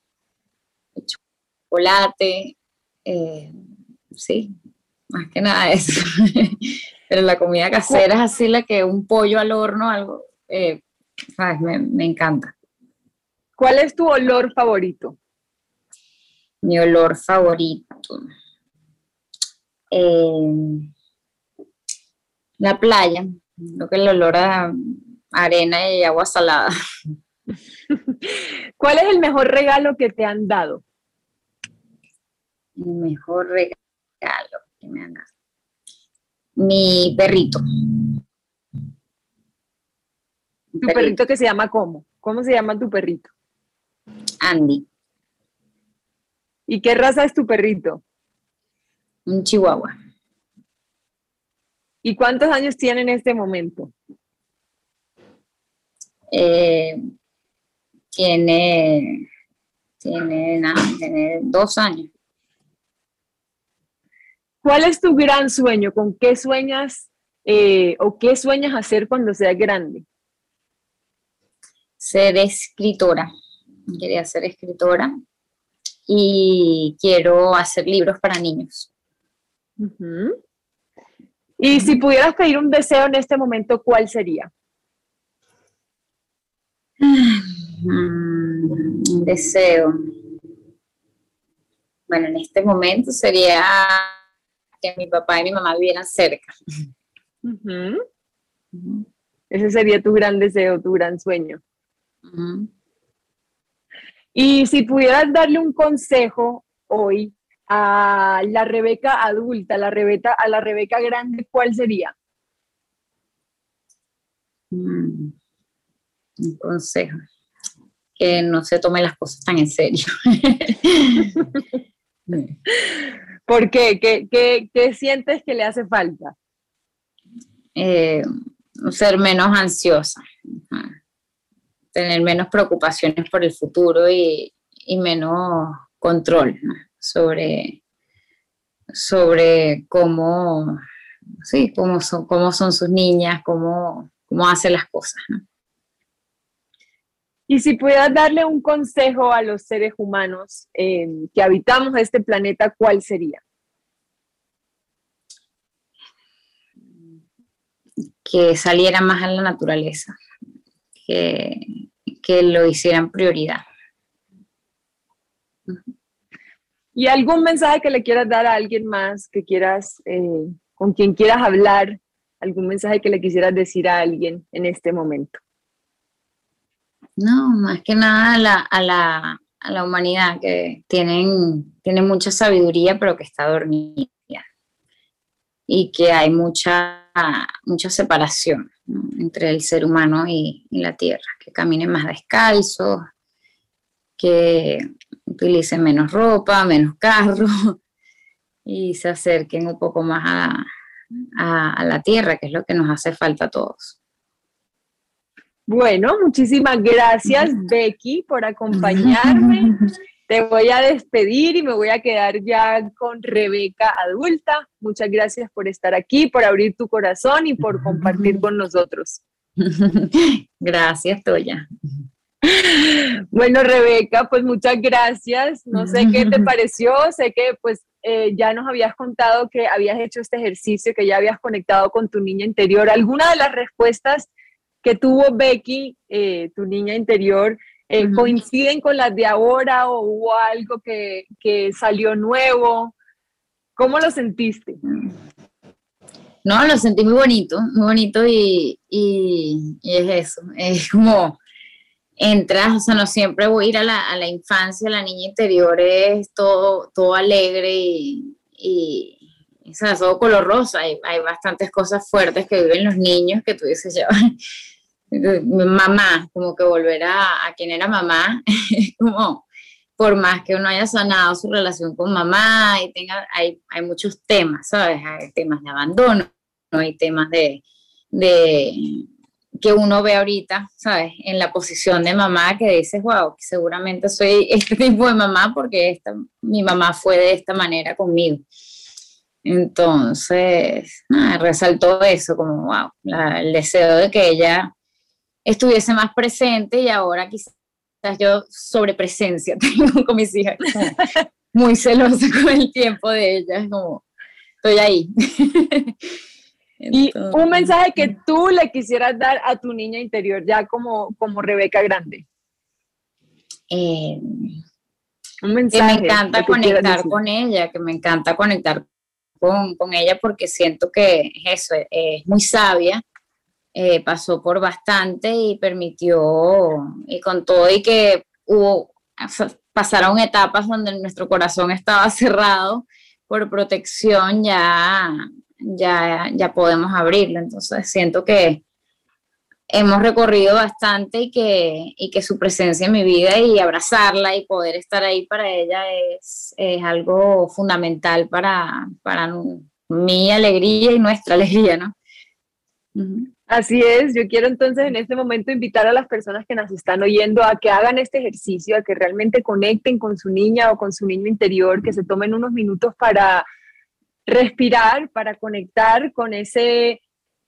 chocolate. 1.04 2.56
Eh, 3.04 3.52
sí, 4.14 4.54
más 5.08 5.28
que 5.32 5.40
nada 5.40 5.72
eso. 5.72 6.00
Pero 7.08 7.22
la 7.22 7.36
comida 7.36 7.68
casera 7.68 8.14
es 8.14 8.20
así, 8.20 8.46
la 8.46 8.62
que 8.62 8.84
un 8.84 9.08
pollo 9.08 9.40
al 9.40 9.50
horno, 9.50 9.90
algo, 9.90 10.22
eh, 10.46 10.82
Me, 11.60 11.78
me 11.78 12.04
encanta. 12.04 12.56
¿Cuál 13.56 13.78
es 13.78 13.94
tu 13.94 14.06
olor 14.08 14.52
favorito? 14.52 15.18
Mi 16.62 16.78
olor 16.78 17.16
favorito. 17.16 18.20
Eh, 19.90 20.92
La 22.58 22.78
playa, 22.80 23.26
lo 23.56 23.88
que 23.88 23.96
el 23.96 24.08
olor 24.08 24.36
a 24.36 24.72
arena 25.32 25.90
y 25.90 26.02
agua 26.04 26.26
salada. 26.26 26.68
¿Cuál 28.76 28.98
es 28.98 29.04
el 29.04 29.18
mejor 29.20 29.48
regalo 29.48 29.96
que 29.96 30.10
te 30.10 30.24
han 30.24 30.48
dado? 30.48 30.82
El 32.74 32.86
mejor 32.86 33.48
regalo 33.48 34.58
que 34.78 34.88
me 34.88 35.04
han 35.04 35.14
dado. 35.14 35.26
Mi 36.56 37.14
perrito. 37.16 37.60
¿Tu 40.80 40.86
perrito. 40.86 41.26
que 41.26 41.36
se 41.36 41.44
llama 41.44 41.68
cómo? 41.68 42.04
¿Cómo 42.20 42.42
se 42.42 42.52
llama 42.52 42.78
tu 42.78 42.88
perrito? 42.90 43.30
Andy. 44.40 44.86
¿Y 46.66 46.80
qué 46.80 46.94
raza 46.94 47.24
es 47.24 47.32
tu 47.32 47.46
perrito? 47.46 48.02
Un 49.24 49.44
chihuahua. 49.44 49.96
¿Y 52.02 52.14
cuántos 52.14 52.48
años 52.50 52.76
tiene 52.76 53.02
en 53.02 53.08
este 53.08 53.34
momento? 53.34 53.92
Eh, 56.30 57.00
tiene, 58.10 59.28
tiene, 59.98 60.62
tiene 60.98 61.40
dos 61.42 61.78
años. 61.78 62.10
¿Cuál 64.62 64.84
es 64.84 65.00
tu 65.00 65.14
gran 65.14 65.48
sueño? 65.48 65.92
¿Con 65.92 66.16
qué 66.18 66.34
sueñas 66.34 67.08
eh, 67.44 67.96
o 68.00 68.18
qué 68.18 68.34
sueñas 68.34 68.74
hacer 68.74 69.06
cuando 69.06 69.32
seas 69.32 69.56
grande? 69.56 70.04
Ser 72.08 72.36
escritora. 72.36 73.32
Quería 73.98 74.24
ser 74.24 74.44
escritora 74.44 75.12
y 76.06 76.96
quiero 77.00 77.52
hacer 77.52 77.84
libros 77.84 78.20
para 78.20 78.38
niños. 78.38 78.94
Y 81.58 81.80
si 81.80 81.96
pudieras 81.96 82.36
pedir 82.36 82.58
un 82.58 82.70
deseo 82.70 83.06
en 83.06 83.16
este 83.16 83.36
momento, 83.36 83.82
¿cuál 83.82 84.08
sería? 84.08 84.52
Un 87.82 89.24
deseo. 89.24 89.92
Bueno, 92.06 92.28
en 92.28 92.36
este 92.36 92.62
momento 92.62 93.10
sería 93.10 93.64
que 94.80 94.94
mi 94.96 95.08
papá 95.08 95.40
y 95.40 95.44
mi 95.44 95.50
mamá 95.50 95.74
vivieran 95.74 96.06
cerca. 96.06 96.54
Ese 99.50 99.70
sería 99.70 100.00
tu 100.00 100.12
gran 100.12 100.38
deseo, 100.38 100.80
tu 100.80 100.92
gran 100.92 101.18
sueño. 101.18 101.60
Y 104.32 104.66
si 104.66 104.82
pudieras 104.82 105.32
darle 105.32 105.58
un 105.58 105.72
consejo 105.72 106.64
hoy 106.88 107.34
a 107.68 108.42
la 108.46 108.64
Rebeca 108.64 109.24
adulta, 109.24 109.78
la 109.78 109.90
Rebeca, 109.90 110.32
a 110.32 110.48
la 110.48 110.60
Rebeca 110.60 111.00
grande, 111.00 111.48
¿cuál 111.50 111.74
sería? 111.74 112.16
Mm, 114.70 115.32
un 116.38 116.58
consejo. 116.58 117.18
Que 118.14 118.42
no 118.42 118.64
se 118.64 118.78
tome 118.78 119.02
las 119.02 119.16
cosas 119.16 119.44
tan 119.44 119.58
en 119.58 119.68
serio. 119.68 120.06
¿Por 123.46 123.70
qué? 123.70 124.00
¿Qué, 124.00 124.94
sientes 124.94 125.42
que 125.44 125.54
le 125.54 125.64
hace 125.64 125.86
falta? 125.86 126.36
Eh, 127.74 128.22
ser 128.90 129.18
menos 129.18 129.48
ansiosa, 129.48 130.22
tener 131.96 132.20
menos 132.20 132.48
preocupaciones 132.48 133.30
por 133.30 133.42
el 133.42 133.52
futuro 133.52 134.06
y, 134.06 134.52
menos 134.98 135.74
control 135.98 136.60
sobre, 136.98 137.82
sobre 138.92 139.86
cómo, 139.88 140.78
sí, 141.42 141.72
cómo, 141.74 141.98
son, 142.02 142.26
cómo 142.26 142.52
son 142.52 142.70
sus 142.70 142.90
niñas, 142.90 143.40
cómo, 143.42 144.10
cómo 144.26 144.46
hace 144.46 144.68
las 144.68 144.84
cosas. 144.90 145.22
Y 147.48 147.60
si 147.60 147.78
pudieras 147.78 148.12
darle 148.12 148.44
un 148.44 148.60
consejo 148.60 149.32
a 149.32 149.40
los 149.40 149.62
seres 149.62 149.94
humanos 149.96 150.68
eh, 150.74 151.08
que 151.32 151.42
habitamos 151.42 151.96
este 151.96 152.20
planeta, 152.20 152.74
¿cuál 152.76 153.00
sería? 153.00 153.42
Que 158.22 158.54
saliera 158.54 159.00
más 159.00 159.22
a 159.22 159.28
la 159.28 159.42
naturaleza, 159.42 160.14
que, 161.06 161.85
que 162.26 162.42
lo 162.42 162.66
hicieran 162.66 163.12
prioridad. 163.12 163.60
¿Y 166.92 167.06
algún 167.06 167.44
mensaje 167.44 167.80
que 167.80 167.90
le 167.90 168.02
quieras 168.02 168.28
dar 168.28 168.46
a 168.46 168.54
alguien 168.54 168.84
más 168.84 169.28
que 169.28 169.44
quieras, 169.44 170.02
eh, 170.04 170.48
con 170.74 170.92
quien 170.92 171.14
quieras 171.14 171.38
hablar? 171.40 172.00
¿Algún 172.40 172.66
mensaje 172.66 173.00
que 173.00 173.10
le 173.10 173.20
quisieras 173.20 173.54
decir 173.54 173.88
a 173.88 174.00
alguien 174.00 174.44
en 174.50 174.66
este 174.66 174.92
momento? 174.92 175.38
No, 177.14 177.50
más 177.50 177.82
que 177.82 177.94
nada 177.94 178.34
a 178.34 178.82
la, 178.82 179.40
a 179.60 179.70
la, 179.70 179.84
humanidad, 179.84 180.40
que 180.40 180.82
tienen, 180.88 181.80
tienen 181.80 182.08
mucha 182.08 182.32
sabiduría, 182.32 182.98
pero 182.98 183.16
que 183.16 183.22
está 183.22 183.46
dormida. 183.46 184.08
Y 185.68 185.92
que 185.92 186.10
hay 186.10 186.30
mucha, 186.30 187.08
mucha 187.64 187.88
separación 187.88 188.70
entre 189.18 189.50
el 189.50 189.60
ser 189.60 189.84
humano 189.84 190.24
y, 190.26 190.66
la 190.70 190.96
tierra, 190.96 191.24
que 191.38 191.52
caminen 191.52 191.90
más 191.90 192.06
descalzos, 192.06 193.00
que 194.16 194.78
utilicen 195.24 195.82
menos 195.82 196.12
ropa, 196.12 196.64
menos 196.64 196.94
carro 196.98 197.46
y 198.64 198.94
se 198.94 199.08
acerquen 199.08 199.66
un 199.66 199.78
poco 199.78 200.02
más 200.02 200.22
a, 201.36 201.74
a 201.74 201.84
la 201.84 202.02
tierra, 202.02 202.36
que 202.36 202.46
es 202.46 202.52
lo 202.52 202.64
que 202.64 202.74
nos 202.74 202.90
hace 202.90 203.12
falta 203.12 203.46
a 203.46 203.50
todos. 203.50 204.00
Bueno, 205.66 206.16
muchísimas 206.22 206.80
gracias 206.80 207.50
Becky 207.68 208.22
por 208.22 208.44
acompañarme. 208.44 209.76
Te 210.26 210.42
voy 210.42 210.70
a 210.70 210.80
despedir 210.80 211.56
y 211.56 211.62
me 211.62 211.72
voy 211.72 211.88
a 211.88 212.00
quedar 212.00 212.42
ya 212.42 212.90
con 212.98 213.22
Rebeca 213.22 213.94
adulta. 214.08 214.68
Muchas 214.80 215.08
gracias 215.08 215.50
por 215.52 215.68
estar 215.68 215.94
aquí, 215.94 216.26
por 216.26 216.42
abrir 216.42 216.74
tu 216.76 216.88
corazón 216.88 217.46
y 217.46 217.54
por 217.54 217.82
compartir 217.82 218.40
con 218.40 218.56
nosotros. 218.56 219.22
Gracias, 220.60 221.22
Toya. 221.22 221.68
Bueno, 223.30 223.62
Rebeca, 223.62 224.28
pues 224.28 224.42
muchas 224.42 224.80
gracias. 224.80 225.66
No 225.66 225.86
sé 225.86 226.06
qué 226.12 226.26
te 226.26 226.40
pareció. 226.44 226.92
Sé 227.10 227.32
que 227.32 227.56
pues 227.60 227.84
eh, 228.02 228.34
ya 228.36 228.52
nos 228.52 228.68
habías 228.68 228.94
contado 228.94 229.48
que 229.48 229.66
habías 229.66 229.98
hecho 229.98 230.20
este 230.20 230.36
ejercicio, 230.36 230.92
que 230.94 231.06
ya 231.06 231.16
habías 231.16 231.40
conectado 231.40 231.90
con 231.90 232.08
tu 232.08 232.20
niña 232.20 232.44
interior. 232.44 232.90
¿Alguna 232.90 233.30
de 233.30 233.36
las 233.36 233.52
respuestas 233.52 234.28
que 234.82 234.94
tuvo 234.94 235.34
Becky, 235.34 235.96
eh, 236.08 236.50
tu 236.54 236.64
niña 236.66 236.94
interior, 236.94 237.58
eh, 237.88 238.10
coinciden 238.12 238.80
con 238.80 238.96
las 238.96 239.14
de 239.14 239.26
ahora 239.26 239.88
o 239.88 240.00
hubo 240.00 240.34
algo 240.34 240.80
que, 240.80 241.26
salió 241.78 242.16
nuevo? 242.16 242.94
¿Cómo 243.74 243.98
lo 243.98 244.10
sentiste? 244.10 244.76
No, 246.44 246.64
lo 246.66 246.76
sentí 246.78 247.04
muy 247.04 247.14
bonito, 247.14 247.60
muy 247.74 247.86
bonito 247.86 248.26
y, 248.26 248.78
es 249.82 250.28
eso, 250.28 250.42
es 250.56 250.88
como 250.88 251.38
entras, 252.16 252.76
o 252.76 252.80
sea, 252.80 252.94
no 252.94 253.06
siempre 253.06 253.46
voy 253.46 253.66
a 253.66 253.68
ir 253.68 253.78
a 253.78 253.84
la, 253.84 254.28
infancia, 254.28 254.88
la 254.88 255.02
niña 255.02 255.28
interior 255.28 255.78
es 255.80 256.32
todo, 256.32 256.90
todo 256.94 257.14
alegre 257.14 257.74
y, 257.74 258.36
y 258.56 259.16
o 259.70 259.74
sea, 259.74 259.96
todo 259.96 260.18
color 260.18 260.44
rosa, 260.44 260.80
hay, 260.80 260.98
hay, 261.02 261.20
bastantes 261.20 261.70
cosas 261.70 262.08
fuertes 262.08 262.46
que 262.46 262.62
viven 262.62 262.84
los 262.84 262.96
niños 262.96 263.42
que 263.44 263.54
tú 263.54 263.66
dices, 263.66 263.94
ya, 263.94 264.08
mamá, 265.44 266.28
como 266.32 266.54
que 266.54 266.64
volver 266.64 267.02
a, 267.04 267.52
quien 267.56 267.70
era 267.70 267.88
mamá, 267.88 268.42
como 268.98 269.46
por 269.96 270.14
más 270.16 270.42
que 270.42 270.54
uno 270.54 270.68
haya 270.68 270.86
sanado 270.86 271.34
su 271.34 271.50
relación 271.50 271.96
con 271.96 272.12
mamá 272.12 272.78
y 272.82 272.92
tenga, 272.92 273.26
hay, 273.32 273.60
hay 273.68 273.82
muchos 273.82 274.20
temas, 274.26 274.68
¿sabes? 274.68 275.00
Hay 275.04 275.32
temas 275.32 275.62
de 275.62 275.70
abandono, 275.70 276.30
¿no? 276.70 276.78
hay 276.78 276.96
temas 276.96 277.30
de, 277.30 277.62
de 278.10 278.72
que 279.60 279.72
uno 279.72 280.02
ve 280.02 280.14
ahorita, 280.14 280.68
¿sabes? 280.76 281.12
En 281.24 281.38
la 281.38 281.52
posición 281.52 282.04
de 282.04 282.14
mamá 282.14 282.56
que 282.58 282.78
dices, 282.78 283.02
wow, 283.02 283.34
seguramente 283.38 284.08
soy 284.08 284.48
este 284.50 284.76
tipo 284.76 285.06
de 285.06 285.14
mamá 285.14 285.52
porque 285.54 285.90
esta, 285.90 286.14
mi 286.42 286.62
mamá 286.62 286.92
fue 286.92 287.16
de 287.16 287.32
esta 287.32 287.54
manera 287.54 287.96
conmigo. 287.96 288.38
Entonces, 289.42 291.04
resaltó 291.38 292.02
eso, 292.02 292.36
como, 292.36 292.66
wow, 292.66 292.90
el 293.36 293.52
deseo 293.52 293.96
de 293.96 294.10
que 294.10 294.30
ella 294.30 294.75
estuviese 295.46 295.94
más 295.94 296.12
presente 296.12 296.80
y 296.80 296.88
ahora 296.88 297.28
quizás 297.28 297.54
yo 298.18 298.44
sobre 298.50 298.94
presencia 298.94 299.56
tengo 299.60 300.04
con 300.04 300.16
mis 300.16 300.34
hijas, 300.34 300.56
muy 301.52 301.76
celosa 301.76 302.26
con 302.30 302.48
el 302.48 302.72
tiempo 302.72 303.10
de 303.10 303.38
ellas, 303.38 303.66
como 303.70 304.04
estoy 304.56 304.78
ahí. 304.78 305.08
y 306.78 307.12
un 307.32 307.48
mensaje 307.48 307.92
que 307.94 308.16
tú 308.26 308.48
le 308.48 308.70
quisieras 308.70 309.18
dar 309.18 309.40
a 309.44 309.56
tu 309.56 309.72
niña 309.72 310.00
interior, 310.00 310.44
ya 310.44 310.66
como, 310.66 311.14
como 311.16 311.40
Rebeca 311.40 311.80
Grande. 311.80 312.26
Eh, 313.70 314.18
un 315.42 315.54
mensaje. 315.54 315.96
Que 315.96 316.00
me 316.00 316.06
encanta 316.06 316.44
conectar 316.44 317.02
con 317.02 317.26
ella, 317.28 317.70
que 317.70 317.78
me 317.78 317.92
encanta 317.92 318.36
conectar 318.36 318.84
con, 319.38 319.76
con 319.76 319.94
ella 319.94 320.18
porque 320.20 320.48
siento 320.48 320.90
que 320.92 321.32
es 321.44 321.64
eso, 321.70 321.74
es 321.90 322.26
muy 322.26 322.40
sabia 322.40 323.02
eh, 323.78 324.02
pasó 324.02 324.42
por 324.42 324.58
bastante 324.58 325.34
y 325.34 325.58
permitió, 325.58 326.94
y 327.06 327.20
con 327.20 327.44
todo 327.44 327.68
y 327.68 327.82
que 327.82 328.24
hubo, 328.46 328.90
pasaron 329.74 330.18
etapas 330.18 330.66
donde 330.66 330.98
nuestro 330.98 331.28
corazón 331.28 331.70
estaba 331.70 332.08
cerrado 332.10 332.86
por 333.26 333.50
protección, 333.50 334.42
ya, 334.42 335.14
ya, 335.58 336.30
ya 336.32 336.54
podemos 336.54 336.90
abrirlo. 336.94 337.38
Entonces 337.38 337.90
siento 337.90 338.24
que 338.24 338.62
hemos 339.68 340.00
recorrido 340.00 340.54
bastante 340.54 341.20
y 341.20 341.30
que, 341.30 341.92
y 341.98 342.10
que 342.10 342.22
su 342.22 342.38
presencia 342.38 342.86
en 342.86 342.92
mi 342.92 343.04
vida 343.04 343.38
y 343.38 343.58
abrazarla 343.58 344.36
y 344.36 344.46
poder 344.46 344.76
estar 344.76 345.04
ahí 345.04 345.26
para 345.26 345.50
ella 345.50 345.82
es, 345.92 346.54
es 346.56 346.82
algo 346.82 347.50
fundamental 347.50 348.26
para, 348.30 348.88
para 349.02 349.34
mi 349.90 350.30
alegría 350.30 350.92
y 350.92 350.98
nuestra 350.98 351.34
alegría, 351.34 351.76
¿no? 351.76 351.92
Así 353.46 353.80
es, 353.80 354.12
yo 354.12 354.26
quiero 354.26 354.48
entonces 354.48 354.86
en 354.86 354.96
este 354.96 355.14
momento 355.14 355.52
invitar 355.52 355.86
a 355.86 355.92
las 355.92 356.08
personas 356.08 356.44
que 356.48 356.56
nos 356.56 356.72
están 356.72 357.00
oyendo 357.02 357.44
a 357.44 357.56
que 357.60 357.70
hagan 357.70 357.96
este 357.96 358.18
ejercicio, 358.18 358.76
a 358.76 358.82
que 358.82 358.94
realmente 358.94 359.40
conecten 359.42 360.00
con 360.00 360.18
su 360.18 360.30
niña 360.30 360.72
o 360.72 360.76
con 360.76 360.92
su 360.92 361.06
niño 361.06 361.28
interior, 361.28 361.80
que 361.80 361.92
se 361.92 362.02
tomen 362.02 362.34
unos 362.34 362.50
minutos 362.50 362.94
para 362.98 363.44
respirar, 364.26 365.10
para 365.10 365.36
conectar 365.36 366.12
con 366.12 366.34
ese 366.34 367.00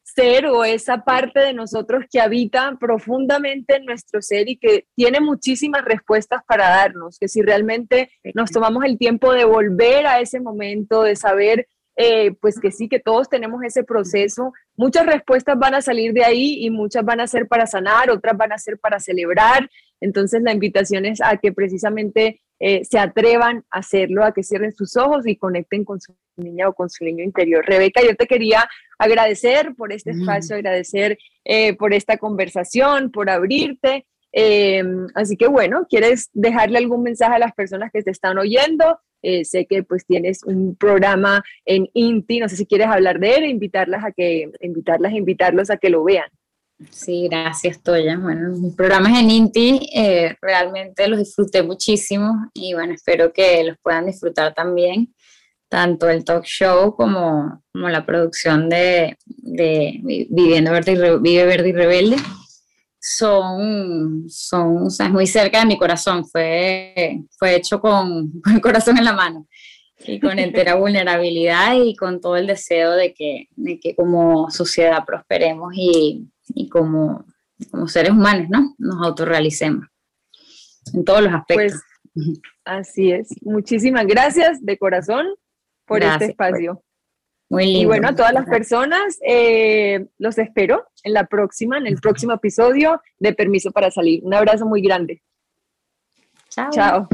ser 0.04 0.46
o 0.46 0.64
esa 0.64 1.04
parte 1.04 1.40
de 1.40 1.52
nosotros 1.52 2.04
que 2.10 2.20
habita 2.20 2.76
profundamente 2.78 3.76
en 3.76 3.84
nuestro 3.84 4.22
ser 4.22 4.48
y 4.48 4.56
que 4.56 4.86
tiene 4.94 5.20
muchísimas 5.20 5.84
respuestas 5.84 6.42
para 6.46 6.68
darnos, 6.68 7.18
que 7.18 7.26
si 7.26 7.42
realmente 7.42 8.10
nos 8.34 8.52
tomamos 8.52 8.84
el 8.84 8.98
tiempo 8.98 9.32
de 9.32 9.44
volver 9.44 10.06
a 10.06 10.20
ese 10.20 10.38
momento, 10.38 11.02
de 11.02 11.16
saber 11.16 11.66
eh, 12.00 12.30
pues 12.40 12.60
que 12.60 12.70
sí, 12.70 12.88
que 12.88 13.00
todos 13.00 13.28
tenemos 13.28 13.60
ese 13.64 13.82
proceso. 13.82 14.52
Muchas 14.76 15.04
respuestas 15.04 15.58
van 15.58 15.74
a 15.74 15.82
salir 15.82 16.12
de 16.12 16.24
ahí 16.24 16.64
y 16.64 16.70
muchas 16.70 17.04
van 17.04 17.18
a 17.18 17.26
ser 17.26 17.48
para 17.48 17.66
sanar, 17.66 18.08
otras 18.08 18.36
van 18.36 18.52
a 18.52 18.58
ser 18.58 18.78
para 18.78 19.00
celebrar. 19.00 19.68
Entonces 20.00 20.40
la 20.42 20.52
invitación 20.52 21.06
es 21.06 21.20
a 21.20 21.38
que 21.38 21.52
precisamente 21.52 22.40
eh, 22.60 22.84
se 22.84 23.00
atrevan 23.00 23.64
a 23.72 23.80
hacerlo, 23.80 24.24
a 24.24 24.30
que 24.30 24.44
cierren 24.44 24.70
sus 24.70 24.96
ojos 24.96 25.26
y 25.26 25.34
conecten 25.34 25.84
con 25.84 26.00
su 26.00 26.14
niña 26.36 26.68
o 26.68 26.72
con 26.72 26.88
su 26.88 27.02
niño 27.02 27.24
interior. 27.24 27.66
Rebeca, 27.66 28.00
yo 28.00 28.14
te 28.14 28.28
quería 28.28 28.68
agradecer 28.96 29.74
por 29.74 29.92
este 29.92 30.12
espacio, 30.12 30.54
agradecer 30.54 31.18
eh, 31.44 31.74
por 31.74 31.94
esta 31.94 32.16
conversación, 32.16 33.10
por 33.10 33.28
abrirte. 33.28 34.06
así 35.16 35.36
que 35.36 35.48
bueno, 35.48 35.84
¿quieres 35.90 36.30
dejarle 36.32 36.78
algún 36.78 37.02
mensaje 37.02 37.34
a 37.34 37.40
las 37.40 37.54
personas 37.54 37.90
que 37.90 38.04
te 38.04 38.12
están 38.12 38.38
oyendo? 38.38 39.00
Eh, 39.22 39.44
sé 39.44 39.66
que 39.66 39.82
pues 39.82 40.06
tienes 40.06 40.42
un 40.44 40.76
programa 40.76 41.42
en 41.64 41.88
INTI, 41.92 42.40
no 42.40 42.48
sé 42.48 42.56
si 42.56 42.66
quieres 42.66 42.88
hablar 42.88 43.18
de 43.18 43.34
él, 43.34 43.44
invitarlas 43.46 44.04
a 44.04 44.12
que, 44.12 44.50
invitarlas, 44.60 45.12
invitarlos 45.12 45.70
a 45.70 45.76
que 45.76 45.90
lo 45.90 46.04
vean. 46.04 46.28
Sí, 46.90 47.26
gracias, 47.28 47.82
Toya. 47.82 48.16
Bueno, 48.16 48.50
mis 48.50 48.74
programas 48.76 49.18
en 49.18 49.30
INTI 49.30 49.90
eh, 49.94 50.36
realmente 50.40 51.08
los 51.08 51.18
disfruté 51.18 51.62
muchísimo 51.62 52.50
y 52.54 52.74
bueno, 52.74 52.94
espero 52.94 53.32
que 53.32 53.64
los 53.64 53.76
puedan 53.82 54.06
disfrutar 54.06 54.54
también, 54.54 55.12
tanto 55.68 56.08
el 56.08 56.24
talk 56.24 56.44
show 56.44 56.94
como, 56.94 57.64
como 57.72 57.88
la 57.88 58.06
producción 58.06 58.68
de, 58.68 59.16
de 59.26 60.26
Viviendo 60.30 60.70
Verde 60.70 61.18
Vive 61.18 61.44
Verde 61.44 61.68
y 61.68 61.72
Rebelde 61.72 62.16
son, 63.16 64.28
son 64.28 64.86
o 64.86 64.90
sea, 64.90 65.08
muy 65.08 65.26
cerca 65.26 65.60
de 65.60 65.66
mi 65.66 65.78
corazón. 65.78 66.24
Fue, 66.26 67.22
fue 67.38 67.56
hecho 67.56 67.80
con, 67.80 68.32
el 68.54 68.60
corazón 68.60 68.98
en 68.98 69.04
la 69.04 69.12
mano 69.12 69.46
y 70.04 70.20
con 70.20 70.38
entera 70.38 70.74
vulnerabilidad 70.76 71.74
y 71.74 71.96
con 71.96 72.20
todo 72.20 72.36
el 72.36 72.46
deseo 72.46 72.92
de 72.92 73.14
que, 73.14 73.48
de 73.56 73.80
que 73.80 73.94
como 73.94 74.50
sociedad 74.50 75.04
prosperemos 75.06 75.72
y, 75.74 76.28
y 76.54 76.68
como, 76.68 77.24
como 77.70 77.88
seres 77.88 78.12
humanos, 78.12 78.48
¿no? 78.50 78.74
Nos 78.78 79.04
autorrealicemos 79.06 79.86
en 80.92 81.04
todos 81.04 81.22
los 81.22 81.32
aspectos. 81.32 81.80
Pues, 82.14 82.40
así 82.64 83.12
es. 83.12 83.28
Muchísimas 83.42 84.06
gracias 84.06 84.64
de 84.64 84.78
corazón 84.78 85.26
por 85.86 86.02
este 86.02 86.26
espacio. 86.26 86.82
Y 87.50 87.86
bueno, 87.86 88.08
a 88.08 88.14
todas 88.14 88.32
las 88.32 88.46
personas, 88.46 89.18
eh, 89.26 90.06
los 90.18 90.36
espero 90.36 90.86
en 91.02 91.14
la 91.14 91.24
próxima, 91.26 91.78
en 91.78 91.86
el 91.86 91.96
próximo 91.96 92.34
episodio 92.34 93.00
de 93.18 93.32
Permiso 93.32 93.70
para 93.70 93.90
Salir. 93.90 94.22
Un 94.22 94.34
abrazo 94.34 94.66
muy 94.66 94.82
grande. 94.82 95.22
Chao. 96.50 96.70
Chao. 96.70 97.08